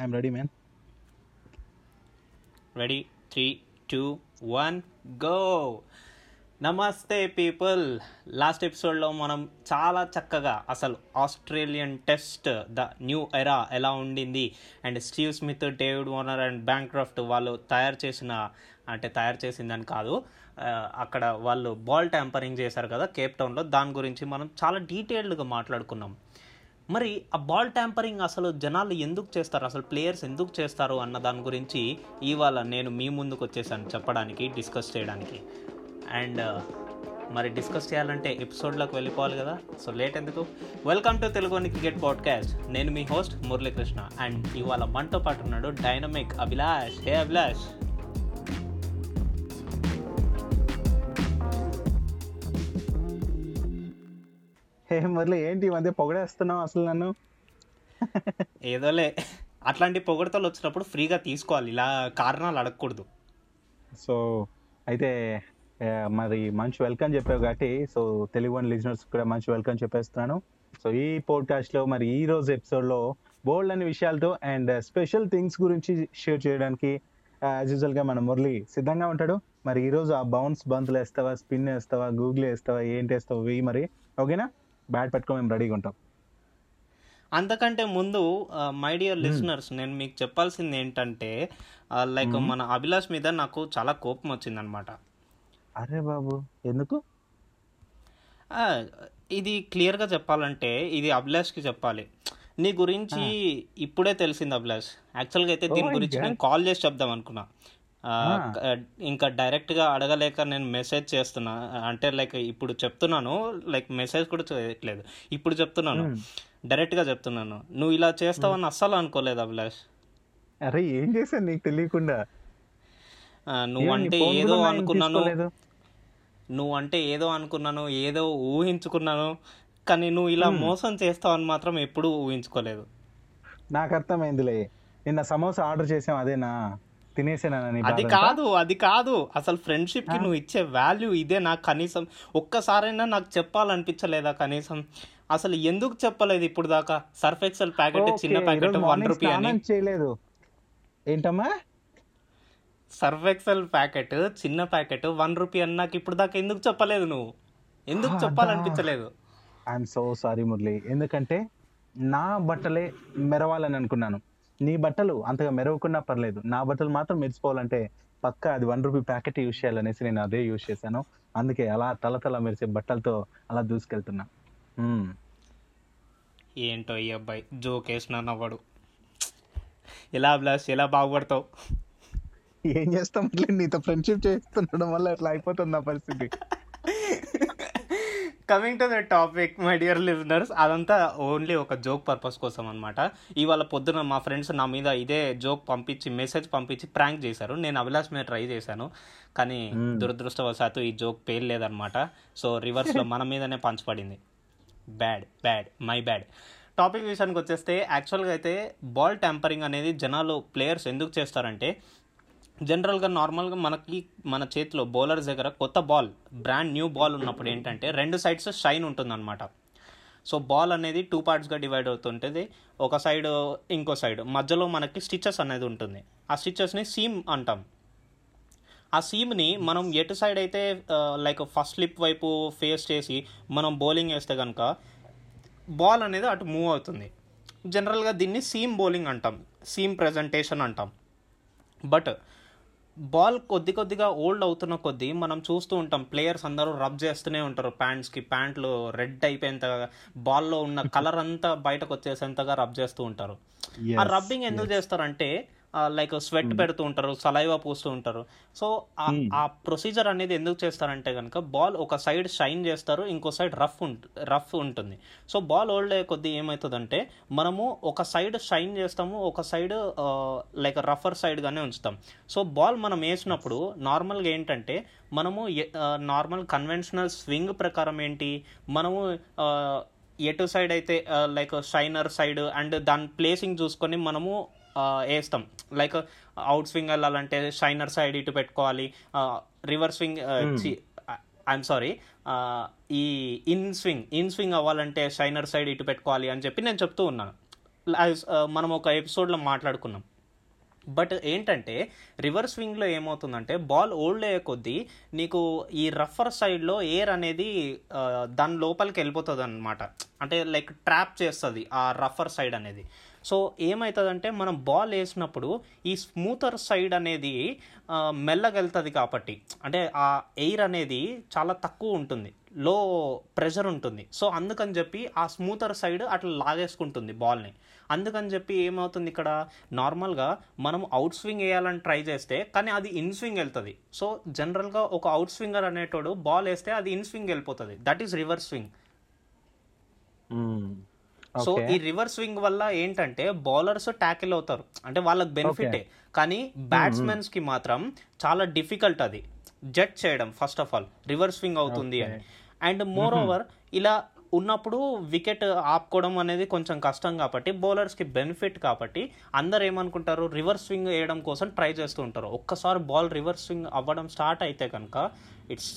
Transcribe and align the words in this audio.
I'm 0.00 0.14
ready 0.14 0.30
man 0.30 0.50
ready 2.76 2.98
three 3.32 3.46
two 3.90 4.02
one 4.44 4.82
go 5.24 5.38
నమస్తే 6.62 7.18
people 7.26 7.82
last 8.28 8.64
ఎపిసోడ్లో 8.64 9.12
మనం 9.12 9.48
చాలా 9.72 10.02
చక్కగా 10.14 10.64
అసలు 10.68 10.96
Australian 11.16 11.98
test 11.98 12.48
the 12.70 12.86
new 13.02 13.28
era 13.34 13.68
ఎలా 13.72 13.90
ఉండింది? 13.90 14.54
And 14.84 14.98
Steve 14.98 15.32
Smith 15.32 15.66
David 15.82 16.08
Warner 16.08 16.40
and 16.40 16.64
Bancroft 16.64 17.20
వాళ్ళు 17.20 17.54
తయారు 17.70 17.98
చేసిన 18.04 18.32
అంటే 18.88 19.08
తయారు 19.08 19.38
చేసిందని 19.44 19.84
కాదు 19.84 20.14
అక్కడ 20.94 21.24
వాళ్ళు 21.26 21.70
బాల్ 21.88 22.08
ట్యాంపరింగ్ 22.10 22.58
చేశారు 22.58 22.88
కదా 22.88 23.06
కేప్ 23.06 23.38
టౌన్లో 23.38 23.62
దాని 23.62 23.92
గురించి 23.92 24.24
మనం 24.24 24.50
చాలా 24.64 24.78
డీటెయిల్డ్గా 24.78 25.42
మాట్లాడుకున్నాం. 25.42 26.16
మరి 26.90 27.22
ఆ 27.34 27.38
బాల్ 27.38 27.70
ట్యాంపరింగ్ 27.70 28.20
అసలు 28.20 28.52
జనాలు 28.52 28.92
ఎందుకు 28.92 29.26
చేస్తారు? 29.38 29.64
అసలు 29.64 29.82
ప్లేయర్స్ 29.82 30.24
ఎందుకు 30.24 30.48
చేస్తారు? 30.60 30.94
అన్న 30.94 31.18
దాని 31.18 31.40
గురించి 31.40 31.98
ఇవాళ 32.22 32.62
నేను 32.62 32.90
మీ 32.90 33.08
ముందుకు 33.08 33.44
వచ్చేసాను 33.44 33.88
చెప్పడానికి 33.94 34.48
డిస్కస్ 34.48 34.96
చేయడానికి. 34.96 35.40
అండ్ 36.10 36.56
uh, 36.56 36.62
మరి 37.30 37.48
డిస్కస్ 37.48 37.92
చేయాలంటే 37.92 38.38
ఎపిసోడ్లోకి 38.40 38.94
వెళ్ళిపోవాలి 38.94 39.38
కదా? 39.38 39.58
సో 39.84 39.92
లేట్ 39.92 40.16
ఎందుకు? 40.16 40.46
వెల్కమ్ 40.86 41.22
టు 41.22 41.26
తెలుగుని 41.26 41.70
క్రికెట్ 41.70 42.02
పాడ్కాస్ట్ 42.02 42.70
నేను 42.70 42.90
మీ 42.90 43.04
హోస్ట్ 43.04 43.46
మురళీకృష్ణ. 43.46 44.08
అండ్ 44.20 44.56
ఇవాళ 44.56 44.84
మనతో 44.84 45.18
పాటు 45.18 45.42
ఉన్నాడు 45.42 45.68
డైనమిక్ 45.68 46.32
అభిలాష్ 46.40 47.00
హే 47.00 47.14
అభిలాష్ 47.14 47.87
మురళి 55.06 55.38
ఏంటి 55.40 55.66
ఈ 55.66 55.70
మధ్య 55.70 55.90
పొగడేస్తున్నావు 55.90 56.60
అసలు 56.60 56.84
నన్ను? 56.84 57.14
ఏదోలే. 58.64 59.16
అట్లాంటి 59.66 60.00
పొగడతలు 60.00 60.46
వచ్చినప్పుడు 60.46 60.84
ఫ్రీగా 60.84 61.16
తీసుకోవాలి 61.16 61.70
ఇలా 61.70 62.10
కారణాలు 62.18 62.58
అడగకూడదు. 62.58 63.04
సో 63.98 64.46
అయితే 64.88 65.42
మరి 66.06 66.50
మంచి 66.50 66.82
వెల్కమ్ 66.82 67.14
చెప్పావు 67.14 67.42
కాబట్టి 67.42 67.86
సో 67.86 68.28
తెలుగు 68.34 68.52
వన్ 68.52 68.70
లిజనర్స్ 68.70 69.04
కూడా 69.04 69.24
మంచి 69.24 69.52
వెల్కమ్ 69.52 69.76
చెప్పేస్తున్నాను. 69.82 70.42
సో 70.82 70.92
ఈ 70.92 71.18
podcast 71.18 71.68
లో 71.74 71.84
మరి 71.84 72.06
ఈ 72.08 72.26
రోజు 72.26 72.52
ఎపిసోడ్లో 72.52 73.14
బోల్డ్ 73.46 73.72
అనే 73.72 73.84
విషయాలతో 73.84 74.36
అండ్ 74.42 74.84
స్పెషల్ 74.84 75.30
థింగ్స్ 75.30 75.62
గురించి 75.62 76.08
షేర్ 76.14 76.46
చేయడానికి 76.46 77.00
యాజ్ 77.44 77.70
యూజువల్గా 77.70 78.02
మన 78.02 78.18
మురళి 78.18 78.66
సిద్ధంగా 78.70 79.06
ఉంటాడు. 79.06 79.40
మరి 79.66 79.86
ఈ 79.86 79.90
రోజు 79.90 80.12
ఆ 80.12 80.22
బౌన్స్ 80.22 80.68
బంతులు 80.68 80.98
వేస్తావా 80.98 81.34
స్పిన్ 81.34 81.68
వేస్తావా 81.68 82.06
గూగుల్ 82.06 82.44
వేస్తావా 82.44 82.80
ఏంటి 82.80 83.14
వేస్తావా 83.14 83.42
వెయ్యి 83.42 83.60
మరి. 83.60 83.88
ఓకేనా? 84.20 84.48
బ్యాట్ 84.94 85.10
పట్టుకొని 85.14 85.38
మేము 85.40 85.52
రెడీగా 85.54 85.74
ఉంటాం. 85.78 85.94
అంతకంటే 87.32 87.82
ముందు 87.96 88.20
మై 88.82 88.92
డియర్ 89.00 89.20
లిసనర్స్ 89.24 89.68
నేను 89.78 89.92
మీకు 90.00 90.14
చెప్పాల్సింది 90.22 90.76
ఏంటంటే 90.82 91.30
లైక్ 92.16 92.36
మన 92.50 92.62
అభిలాష్ 92.76 93.08
మీద 93.14 93.26
నాకు 93.42 93.62
చాలా 93.76 93.92
కోపం 94.04 94.28
వచ్చిందనమాట 94.34 94.90
అరే 95.82 96.00
బాబు 96.10 96.34
ఎందుకు? 96.70 96.96
ఇది 99.38 99.54
క్లియర్గా 99.72 100.06
చెప్పాలంటే 100.14 100.70
ఇది 100.98 101.08
అభిలాష్కి 101.18 101.62
చెప్పాలి. 101.68 102.04
నీ 102.62 102.70
గురించి 102.82 103.24
ఇప్పుడే 103.86 104.12
తెలిసింది 104.22 104.54
అభిలాష్. 104.58 104.88
యాక్చువల్గా 105.20 105.52
అయితే 105.54 105.66
దీని 105.74 105.88
Oh 105.88 105.94
గురించి. 105.96 106.18
నేను 106.24 106.38
కాల్ 106.46 106.62
చేసి 106.68 106.80
చెప్దాం 106.86 107.10
అనుకున్నా. 107.16 107.44
ఇంకా 109.00 109.28
డైరెక్ట్గా 109.28 109.84
అడగలేక 109.84 110.40
నేను 110.40 110.64
మెసేజ్ 110.64 111.14
చేస్తున్నా. 111.14 111.54
అంటే 111.88 112.10
లైక్ 112.10 112.34
ఇప్పుడు 112.34 112.72
చెప్తున్నాను 112.84 113.60
లైక్ 113.68 113.88
మెసేజ్ 113.92 114.28
కూడా 114.28 114.44
చేయట్లేదు. 114.52 115.04
ఇప్పుడు 115.32 115.54
చెప్తున్నాను. 115.54 116.04
డైరెక్ట్గా 116.66 117.02
చెప్తున్నాను. 117.02 117.62
నువ్వు 117.72 117.90
ఇలా 117.90 118.14
చేస్తావని 118.22 118.66
అస్సలు 118.66 118.94
అనుకోలేదు 118.94 119.40
అభిలాష్. 119.40 119.80
అరే 120.64 120.82
ఏం 120.84 121.16
చేశాను 121.16 121.46
నీకు 121.46 121.62
తెలియకుండా? 121.64 122.26
నువ్వు 123.64 123.92
అంటే 123.92 124.18
ఏదో 124.20 124.62
అనుకున్నాను? 124.62 125.50
నువ్వు 126.50 126.74
అంటే 126.76 126.98
ఏదో 127.02 127.26
అనుకున్నాను 127.28 127.88
ఏదో 127.88 128.22
ఊహించుకున్నాను. 128.32 129.36
కానీ 129.88 130.10
నువ్వు 130.10 130.28
ఇలా 130.28 130.50
మోసం 130.50 130.94
చేస్తావని 130.94 131.44
మాత్రం 131.44 131.78
ఎప్పుడూ 131.78 132.08
ఊహించుకోలేదు. 132.10 132.86
నాకు 133.72 133.94
అర్థమైందిలే. 133.94 134.70
నిన్న 135.06 135.22
సమోసా 135.22 135.64
ఆర్డర్ 135.64 135.90
చేసాం 135.90 136.16
అదేనా? 136.16 136.78
తినేసానా 137.18 137.58
నీ 137.70 137.80
అది 137.84 138.02
కాదు 138.02 138.42
అది 138.52 138.74
కాదు. 138.74 139.14
అసలు 139.36 139.56
ఫ్రెండ్షిప్కి 139.56 140.18
నువ్వు 140.18 140.34
ఇచ్చే 140.34 140.62
వాల్యూ 140.62 141.12
ఇదే 141.12 141.38
నాకు 141.38 141.62
కనీసం. 141.62 142.06
ఒక్కసారైనా 142.36 143.04
నాకు 143.04 143.38
చెప్పాలనిపించలేదా 143.38 144.32
కనీసం? 144.32 144.84
అసలు 145.30 145.54
ఎందుకు 145.54 145.96
చెప్పలేదు 146.04 146.44
ఇప్పుడు 146.44 146.68
దాకా? 146.68 147.02
సర్ఫ్ 147.16 147.44
ఎక్సెల్ 147.44 147.72
ప్యాకెట్ 147.78 148.24
చిన్న 148.24 148.38
ప్యాకెట్ 148.38 148.76
వన్ 148.76 149.02
రూపీ 149.06 149.26
అని. 149.26 149.52
చేయలేదు. 149.72 150.10
ఏంటమ్మా? 151.08 151.48
సర్ఫ్ 152.90 153.24
ఎక్సెల్ 153.24 153.64
ప్యాకెట్ 153.66 154.14
చిన్న 154.14 154.64
ప్యాకెట్ 154.64 155.06
వన్ 155.06 155.36
రూపీ 155.36 155.60
అని 155.60 155.76
నాకు 155.76 155.96
ఇప్పుడు 155.96 156.16
దాకా 156.16 156.38
ఎందుకు 156.38 156.60
చెప్పలేదు 156.68 157.04
నువ్వు? 157.04 157.34
ఎందుకు. 157.88 158.14
చెప్పాలనిపించలేదు? 158.24 159.10
I'm 159.68 159.86
so 159.86 160.14
sorry 160.14 160.44
Murali. 160.44 160.82
ఎందుకంటే 160.86 161.38
నా 161.96 162.38
బట్టలే 162.38 162.92
మెరవాలని 163.16 163.76
అనుకున్నాను. 163.76 164.20
నీ 164.60 164.76
బట్టలు 164.76 165.14
అంతగా 165.24 165.50
మెరవకున్నా 165.50 166.00
పర్లేదు. 166.00 166.42
నా 166.44 166.60
బట్టలు 166.62 166.88
మాత్రం 166.88 167.18
మెరిసిపోవాలంటే 167.20 167.80
పక్కా 168.24 168.54
అది 168.54 168.64
వన్ 168.64 168.84
రూపీ 168.84 169.00
ప్యాకెట్ 169.00 169.38
యూజ్ 169.38 169.58
చేయాలనేసి 169.60 170.04
నేను 170.04 170.20
అదే 170.22 170.40
యూజ్ 170.44 170.70
చేశాను. 170.70 171.00
అందుకే 171.36 171.68
అలా 171.68 171.92
తల 171.92 172.16
తల 172.16 172.38
మెరిసే 172.38 172.66
బట్టలతో 172.76 173.14
అలా 173.50 173.60
దూసుకెళ్తున్నా. 173.60 174.24
ఏంటో 176.58 176.96
ఈ 176.96 177.10
అబ్బాయి? 177.10 177.42
జోక్ 177.54 177.90
వేసిన 177.90 178.20
నవ్వడు. 178.20 178.58
ఎలా 180.14 180.36
బ్లాస్ 180.36 180.70
ఎలా 180.70 180.86
బాగుపడతావు? 180.86 181.44
ఏం 182.66 182.88
చేస్తాం? 182.94 183.30
నీతో 183.50 183.78
ఫ్రెండ్షిప్ 183.78 184.26
చేస్తుండడం 184.26 184.88
వల్ల 184.92 185.08
అట్లా 185.08 185.30
అయిపోతుంది 185.30 185.72
నా 185.72 185.80
పరిస్థితి. 185.90 186.26
Coming 188.48 188.78
to 188.80 188.86
the 188.92 188.98
topic 189.12 189.56
my 189.64 189.72
dear 189.80 189.98
listeners 190.08 190.52
అదంతా 190.62 190.96
ఓన్లీ 191.26 191.54
ఒక 191.62 191.74
జోక్ 191.86 192.04
పర్పస్ 192.08 192.38
కోసం 192.44 192.64
అనమాట 192.70 193.00
ఇవాళ 193.42 193.62
పొద్దున 193.72 194.02
మా 194.12 194.18
ఫ్రెండ్స్ 194.26 194.50
నా 194.60 194.64
మీద 194.74 194.86
ఇదే 195.02 195.18
జోక్ 195.44 195.62
పంపించి 195.68 196.08
మెసేజ్ 196.20 196.46
పంపించి 196.54 196.86
ప్రాంక్ 196.96 197.20
చేశారు. 197.24 197.54
నేను 197.64 197.78
అభిలాష్ 197.82 198.08
మీద 198.14 198.22
ట్రై 198.30 198.42
చేశాను. 198.52 198.86
కానీ 199.38 199.60
దురదృష్టవశాత్తు 200.02 200.86
ఈ 200.88 200.92
జోక్ 201.02 201.20
పేర్లేదనమాట 201.28 201.98
సో 202.42 202.50
రివర్స్లో 202.66 203.04
మన 203.12 203.22
మీదనే 203.32 203.58
పంచబడింది 203.66 204.18
bad 205.02 205.26
bad 205.44 205.68
my 205.90 205.98
bad 206.08 206.24
topic 206.78 207.06
విషయానికి 207.10 207.38
వచ్చేస్తే 207.38 207.74
యాక్చువల్గా 207.90 208.32
అయితే 208.34 208.52
బాల్ 208.96 209.16
ట్యాంపరింగ్ 209.22 209.64
అనేది 209.68 209.92
జనాలు 210.02 210.34
ప్లేయర్స్ 210.54 210.86
ఎందుకు 210.92 211.12
చేస్తారంటే 211.18 211.68
జనరల్గా 212.62 213.08
నార్మల్గా 213.08 213.54
మనకి 213.54 213.98
మన 214.26 214.46
చేతిలో 214.58 214.84
బౌలర్స్ 214.84 215.26
దగ్గర 215.26 215.48
కొత్త 215.48 215.78
బాల్ 215.78 216.08
బ్రాండ్ 216.34 216.72
న్యూ 216.72 216.88
బాల్ 216.88 217.14
ఉన్నప్పుడు 217.14 217.48
ఏంటంటే 217.48 217.90
రెండు 217.90 218.16
సైడ్స్ 218.16 218.48
షైన్ 218.62 218.84
ఉంటుందన్నమాట. 218.84 219.38
సో 220.26 220.38
బాల్ 220.38 220.72
అనేది 220.72 221.02
టూ 221.02 221.20
పార్ట్స్గా 221.20 221.56
డివైడ్ 221.56 221.88
అవుతుంటుంది. 221.88 222.48
ఒక 222.80 222.96
సైడ్ 222.96 223.26
ఇంకో 223.70 223.94
సైడ్ 223.94 224.20
మధ్యలో 224.22 224.66
మనకి 224.68 225.00
స్టిచెస్ 225.00 225.40
అనేది 225.40 225.64
ఉంటుంది. 225.64 226.04
ఆ 226.30 226.34
స్టిచెస్ని 226.34 226.84
సీమ్ 226.84 227.22
అంటాం. 227.30 227.64
ఆ 228.94 229.00
సీమ్ని 229.00 229.56
మనం 229.56 229.94
ఎటు 229.94 230.14
సైడ్ 230.14 230.38
అయితే 230.38 230.82
లైక్ 231.16 231.42
ఫస్ట్ 231.42 231.74
స్లిప్ 231.74 232.00
వైపు 232.00 232.52
ఫేస్ 232.60 232.92
చేసి 232.92 233.26
మనం 233.50 233.78
బౌలింగ్ 233.78 234.10
వేస్తే 234.10 234.36
కనుక 234.36 234.76
బాల్ 235.70 236.02
అనేది 236.02 236.26
అటు 236.26 236.44
మూవ్ 236.44 236.70
అవుతుంది. 236.70 237.12
జనరల్గా 237.66 238.10
దీన్ని 238.10 238.42
సీమ్ 238.42 238.76
బౌలింగ్ 238.76 239.06
అంటాం. 239.06 239.44
సీమ్ 239.64 239.98
ప్రజెంటేషన్ 239.98 240.60
అంటాం. 240.60 240.90
బట్ 241.84 242.10
బాల్ 242.98 243.38
కొద్ది 243.50 243.72
కొద్దిగా 243.72 244.06
ఓల్డ్ 244.24 244.44
అవుతున్న 244.44 244.74
కొద్దీ 244.76 245.12
మనం 245.22 245.38
చూస్తూ 245.48 245.76
ఉంటాం. 245.76 246.02
ప్లేయర్స్ 246.02 246.44
అందరూ 246.44 246.70
రబ్ 246.78 246.98
చేస్తూనే 247.04 247.40
ఉంటారు. 247.40 247.70
ప్యాంట్స్కి 247.82 248.20
ప్యాంట్లు 248.32 248.70
రెడ్ 248.90 249.24
అయిపోయేంత 249.24 249.64
బాల్లో 250.28 250.58
ఉన్న 250.60 250.82
కలర్ 250.96 251.18
అంతా 251.18 251.54
బయటకు 251.66 251.94
వచ్చేసేంతగా 251.94 252.54
రబ్ 252.54 252.74
చేస్తూ 252.80 253.02
ఉంటారు. 253.04 253.36
ఆ 254.00 254.04
రబ్బింగ్ 254.14 254.44
ఎందుకు 254.44 254.68
చేస్తారంటే 254.72 255.28
లైక్ 255.96 256.14
స్వెట్ 256.26 256.52
పెడుతూ 256.60 256.82
ఉంటారు 256.88 257.10
సలైవా 257.22 257.56
పూస్తూ 257.64 257.88
ఉంటారు. 257.96 258.22
సో 258.58 258.66
ఆ 259.40 259.42
ప్రొసీజర్ 259.66 260.08
అనేది 260.12 260.34
ఎందుకు 260.38 260.58
చేస్తారంటే 260.64 261.10
కనుక 261.18 261.38
బాల్ 261.54 261.76
ఒక 261.84 261.96
సైడ్ 262.04 262.28
షైన్ 262.36 262.62
చేస్తారు 262.68 263.02
ఇంకో 263.14 263.30
సైడ్ 263.38 263.54
రఫ్ 263.62 263.82
రఫ్ 264.32 264.54
ఉంటుంది. 264.64 264.96
సో 265.32 265.40
బాల్ 265.50 265.72
ఓల్డ్ 265.76 265.92
అయ్యే 265.96 266.06
కొద్దీ 266.12 266.30
ఏమవుతుందంటే 266.40 267.00
మనము 267.40 267.66
ఒక 267.92 268.02
సైడ్ 268.12 268.38
షైన్ 268.48 268.72
చేస్తాము 268.80 269.18
ఒక 269.30 269.44
సైడ్ 269.50 269.76
లైక్ 270.64 270.80
రఫర్ 270.90 271.18
సైడ్గానే 271.22 271.60
ఉంచుతాం. 271.66 271.96
సో 272.34 272.42
బాల్ 272.58 272.78
మనం 272.86 273.00
వేసినప్పుడు 273.08 273.60
నార్మల్గా 273.90 274.30
ఏంటంటే 274.36 274.76
మనము 275.18 275.42
నార్మల్ 276.12 276.44
కన్వెన్షనల్ 276.54 277.14
స్వింగ్ 277.20 277.54
ప్రకారం 277.60 277.98
ఏంటి 278.06 278.30
మనము 278.78 279.00
ఎటు 280.18 280.44
సైడ్ 280.52 280.72
అయితే 280.76 280.94
లైక్ 281.36 281.52
షైనర్ 281.72 282.08
సైడ్ 282.14 282.40
అండ్ 282.60 282.76
దాని 282.88 283.06
ప్లేసింగ్ 283.18 283.60
చూసుకొని 283.60 283.96
మనము 284.06 284.32
వేస్తాం. 285.10 285.44
లైక్ 285.80 285.96
అవుట్ 286.50 286.70
స్వింగ్ 286.72 286.92
వెళ్ళాలంటే 286.94 287.38
షైనర్ 287.60 287.94
సైడ్ 287.96 288.16
ఇటు 288.20 288.34
పెట్టుకోవాలి. 288.38 288.86
రివర్స్ 289.72 289.98
స్వింగ్ 290.00 290.20
ఐఎమ్ 291.52 291.66
సారీ 291.70 291.90
ఈ 293.00 293.04
ఇన్ 293.54 293.66
స్వింగ్ 293.80 294.04
ఇన్ 294.20 294.30
స్వింగ్ 294.34 294.56
అవ్వాలంటే 294.58 295.02
షైనర్ 295.16 295.50
సైడ్ 295.52 295.68
ఇటు 295.72 295.84
పెట్టుకోవాలి 295.90 296.28
అని 296.32 296.44
చెప్పి 296.46 296.66
నేను 296.68 296.80
చెప్తూ 296.84 297.04
ఉన్నాను. 297.12 297.34
మనం 298.56 298.70
ఒక 298.78 298.88
ఎపిసోడ్లో 299.00 299.40
మాట్లాడుకున్నాం. 299.50 300.02
బట్ 300.86 301.12
ఏంటంటే 301.30 301.74
రివర్స్ 302.24 302.52
స్వింగ్లో 302.56 302.86
ఏమవుతుందంటే 302.98 303.54
బాల్ 303.70 303.92
ఓల్డ్ 304.04 304.24
అయ్యే 304.28 304.40
కొద్దీ 304.48 304.76
నీకు 305.18 305.40
ఈ 305.82 305.84
రఫర్ 306.00 306.30
సైడ్లో 306.38 306.76
ఎయిర్ 306.94 307.10
అనేది 307.16 307.48
దాని 308.38 308.56
లోపలికి 308.64 308.98
వెళ్ళిపోతుంది 309.00 309.42
అనమాట 309.46 309.82
అంటే 310.22 310.36
లైక్ 310.54 310.70
ట్రాప్ 310.86 311.12
చేస్తుంది 311.22 311.62
ఆ 311.80 311.82
రఫర్ 312.02 312.32
సైడ్ 312.36 312.56
అనేది. 312.60 312.84
సో 313.28 313.36
ఏమవుతుందంటే 313.68 314.28
మనం 314.40 314.54
బాల్ 314.68 314.92
వేసినప్పుడు 314.98 315.50
ఈ 315.90 315.92
స్మూతర్ 316.04 316.58
సైడ్ 316.68 316.94
అనేది 317.00 317.34
మెల్లగెళ్తుంది 318.28 318.90
కాబట్టి. 318.98 319.34
అంటే 319.66 319.80
ఆ 320.06 320.08
ఎయిర్ 320.46 320.62
అనేది 320.68 321.00
చాలా 321.36 321.54
తక్కువ 321.64 322.00
ఉంటుంది. 322.00 322.30
లో 322.66 322.74
ప్రెషర్ 323.38 323.68
ఉంటుంది. 323.72 324.02
సో 324.18 324.26
అందుకని 324.38 324.72
చెప్పి 324.78 325.00
ఆ 325.22 325.24
స్మూతర్ 325.34 325.74
సైడ్ 325.80 326.04
అట్లా 326.14 326.30
లాగేసుకుంటుంది 326.42 327.12
బాల్ని. 327.22 327.52
అందుకని 327.94 328.32
చెప్పి 328.34 328.54
ఏమవుతుంది 328.66 329.08
ఇక్కడ? 329.12 329.28
నార్మల్గా 329.80 330.28
మనం 330.66 330.82
అవుట్ 330.98 331.18
స్వింగ్ 331.18 331.44
వేయాలని 331.46 331.80
ట్రై 331.86 332.00
చేస్తే 332.10 332.38
కానీ 332.54 332.70
అది 332.78 332.90
ఇన్ 333.00 333.12
స్వింగ్ 333.18 333.40
వెళ్తుంది. 333.42 333.72
సో 333.98 334.06
జనరల్గా 334.38 334.82
ఒక 334.98 335.06
అవుట్ 335.16 335.34
స్వింగర్ 335.36 335.68
అనేటోడు 335.70 336.12
బాల్ 336.28 336.48
వేస్తే 336.52 336.72
అది 336.80 336.90
ఇన్ 336.96 337.06
స్వింగ్ 337.10 337.32
వెళ్ళిపోతుంది. 337.32 337.76
That 337.88 338.02
is 338.06 338.14
reverse 338.22 338.48
swing. 338.50 338.70
So 341.46 341.52
ఈ 341.74 341.78
రివర్స్ 341.86 342.14
స్వింగ్ 342.18 342.42
వల్ల 342.46 342.62
ఏంటంటే 342.82 343.24
బౌలర్స్ 343.48 343.88
ట్యాకిల్ 344.04 344.32
అవుతారు. 344.38 344.64
అంటే 344.86 345.00
వాళ్ళకి 345.08 345.32
బెనిఫిటే. 345.38 345.80
కానీ 346.18 346.40
బ్యాట్స్మెన్స్కి 346.74 347.40
మాత్రం 347.52 347.80
చాలా 348.26 348.44
డిఫికల్ట్ 348.58 349.02
అది. 349.08 349.22
జడ్జ్ 349.64 349.98
చేయడం 350.04 350.28
first 350.42 350.60
of 350.64 350.72
all. 350.74 350.86
Reverse 351.08 351.38
swing 351.40 351.60
అవుతుంది 351.64 352.00
అని. 352.06 352.20
అండ్ 352.68 352.84
మోర్ 352.98 353.16
ఓవర్ 353.22 353.44
ఇలా 353.80 353.96
ఉన్నప్పుడు 354.36 354.78
వికెట్ 355.12 355.44
ఆపుకోవడం 355.72 356.14
అనేది 356.22 356.44
కొంచెం 356.54 356.76
కష్టం 356.86 357.12
కాబట్టి 357.20 357.50
బౌలర్స్కి 357.62 358.04
బెనిఫిట్ 358.16 358.58
కాబట్టి 358.64 359.02
అందరు 359.34 359.62
ఏమనుకుంటారు? 359.64 360.24
రివర్స్ 360.38 360.64
స్వింగ్ 360.66 360.90
వేయడం 360.92 361.20
కోసం 361.28 361.48
ట్రై 361.58 361.70
చేస్తూ 361.78 362.02
ఉంటారు. 362.02 362.28
ఒక్కసారి 362.38 362.78
బాల్ 362.90 363.10
రివర్స్ 363.18 363.44
స్వింగ్ 363.46 363.68
అవ్వడం 363.78 364.08
స్టార్ట్ 364.14 364.42
అయితే 364.48 364.68
కనుక 364.74 365.10
it's 365.50 365.72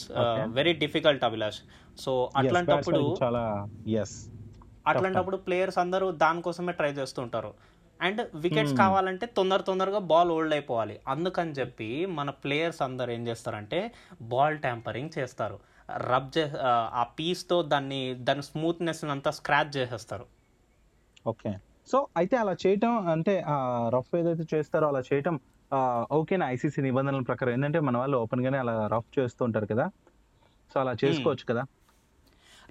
very 0.60 0.74
difficult 0.84 1.24
Abhilash. 1.30 1.62
So 2.04 2.14
అట్లాంటప్పుడు 2.42 3.02
చాలా 3.24 3.44
ఎస్ 4.02 4.18
అట్లాంటప్పుడు 4.88 5.38
ప్లేయర్స్ 5.38 5.78
అందరూ 5.78 6.12
దానికోసమే 6.12 6.72
ట్రై 6.72 6.92
చేస్తుంటారు. 6.92 7.52
అండ్ 8.00 8.22
వికెట్స్ 8.36 8.74
కావాలంటే 8.74 9.26
తొందర 9.26 9.62
తొందరగా 9.62 10.00
బాల్ 10.12 10.32
ఓల్డ్ 10.32 10.54
అయిపోవాలి. 10.54 11.00
అందుకని 11.08 11.52
చెప్పి 11.52 12.06
మన 12.06 12.30
ప్లేయర్స్ 12.30 12.82
అందరు 12.82 13.12
ఏం 13.12 13.28
చేస్తారంటే 13.28 13.80
బాల్ 14.22 14.58
ట్యాంపరింగ్ 14.60 15.12
చేస్తారు. 15.20 15.58
రబ్ 16.12 16.32
చే 16.38 16.44
ఆ 17.02 17.04
పీస్తో 17.20 17.58
దాన్ని 17.74 18.02
దాని 18.28 18.44
స్మూత్నెస్ 18.44 19.04
అంతా 19.16 19.32
స్క్రాచ్ 19.32 19.78
చేసేస్తారు. 19.78 20.26
ఓకే. 21.28 21.52
సో 21.92 22.08
అయితే 22.18 22.36
అలా 22.38 22.54
చేయటం 22.64 23.08
అంటే 23.08 23.34
రఫ్ 23.96 24.16
ఏదైతే 24.16 24.46
చేస్తారో 24.54 24.88
అలా 24.88 25.02
చేయటం 25.14 25.36
ఓకేనా 26.12 26.50
ఐసీసీ 26.50 26.82
నిబంధనల 26.82 27.22
ప్రకారం. 27.22 27.52
ఏంటంటే 27.54 27.80
మన 27.80 27.98
వాళ్ళు 27.98 28.18
ఓపెన్ 28.18 28.44
గానే 28.46 28.58
అలా 28.58 28.74
రఫ్ 28.96 29.12
చేస్తూ 29.20 29.42
ఉంటారు 29.46 29.66
కదా. 29.66 29.86
సో 30.72 30.80
అలా 30.80 30.94
చేసుకోవచ్చు 31.04 31.46
కదా. 31.50 31.64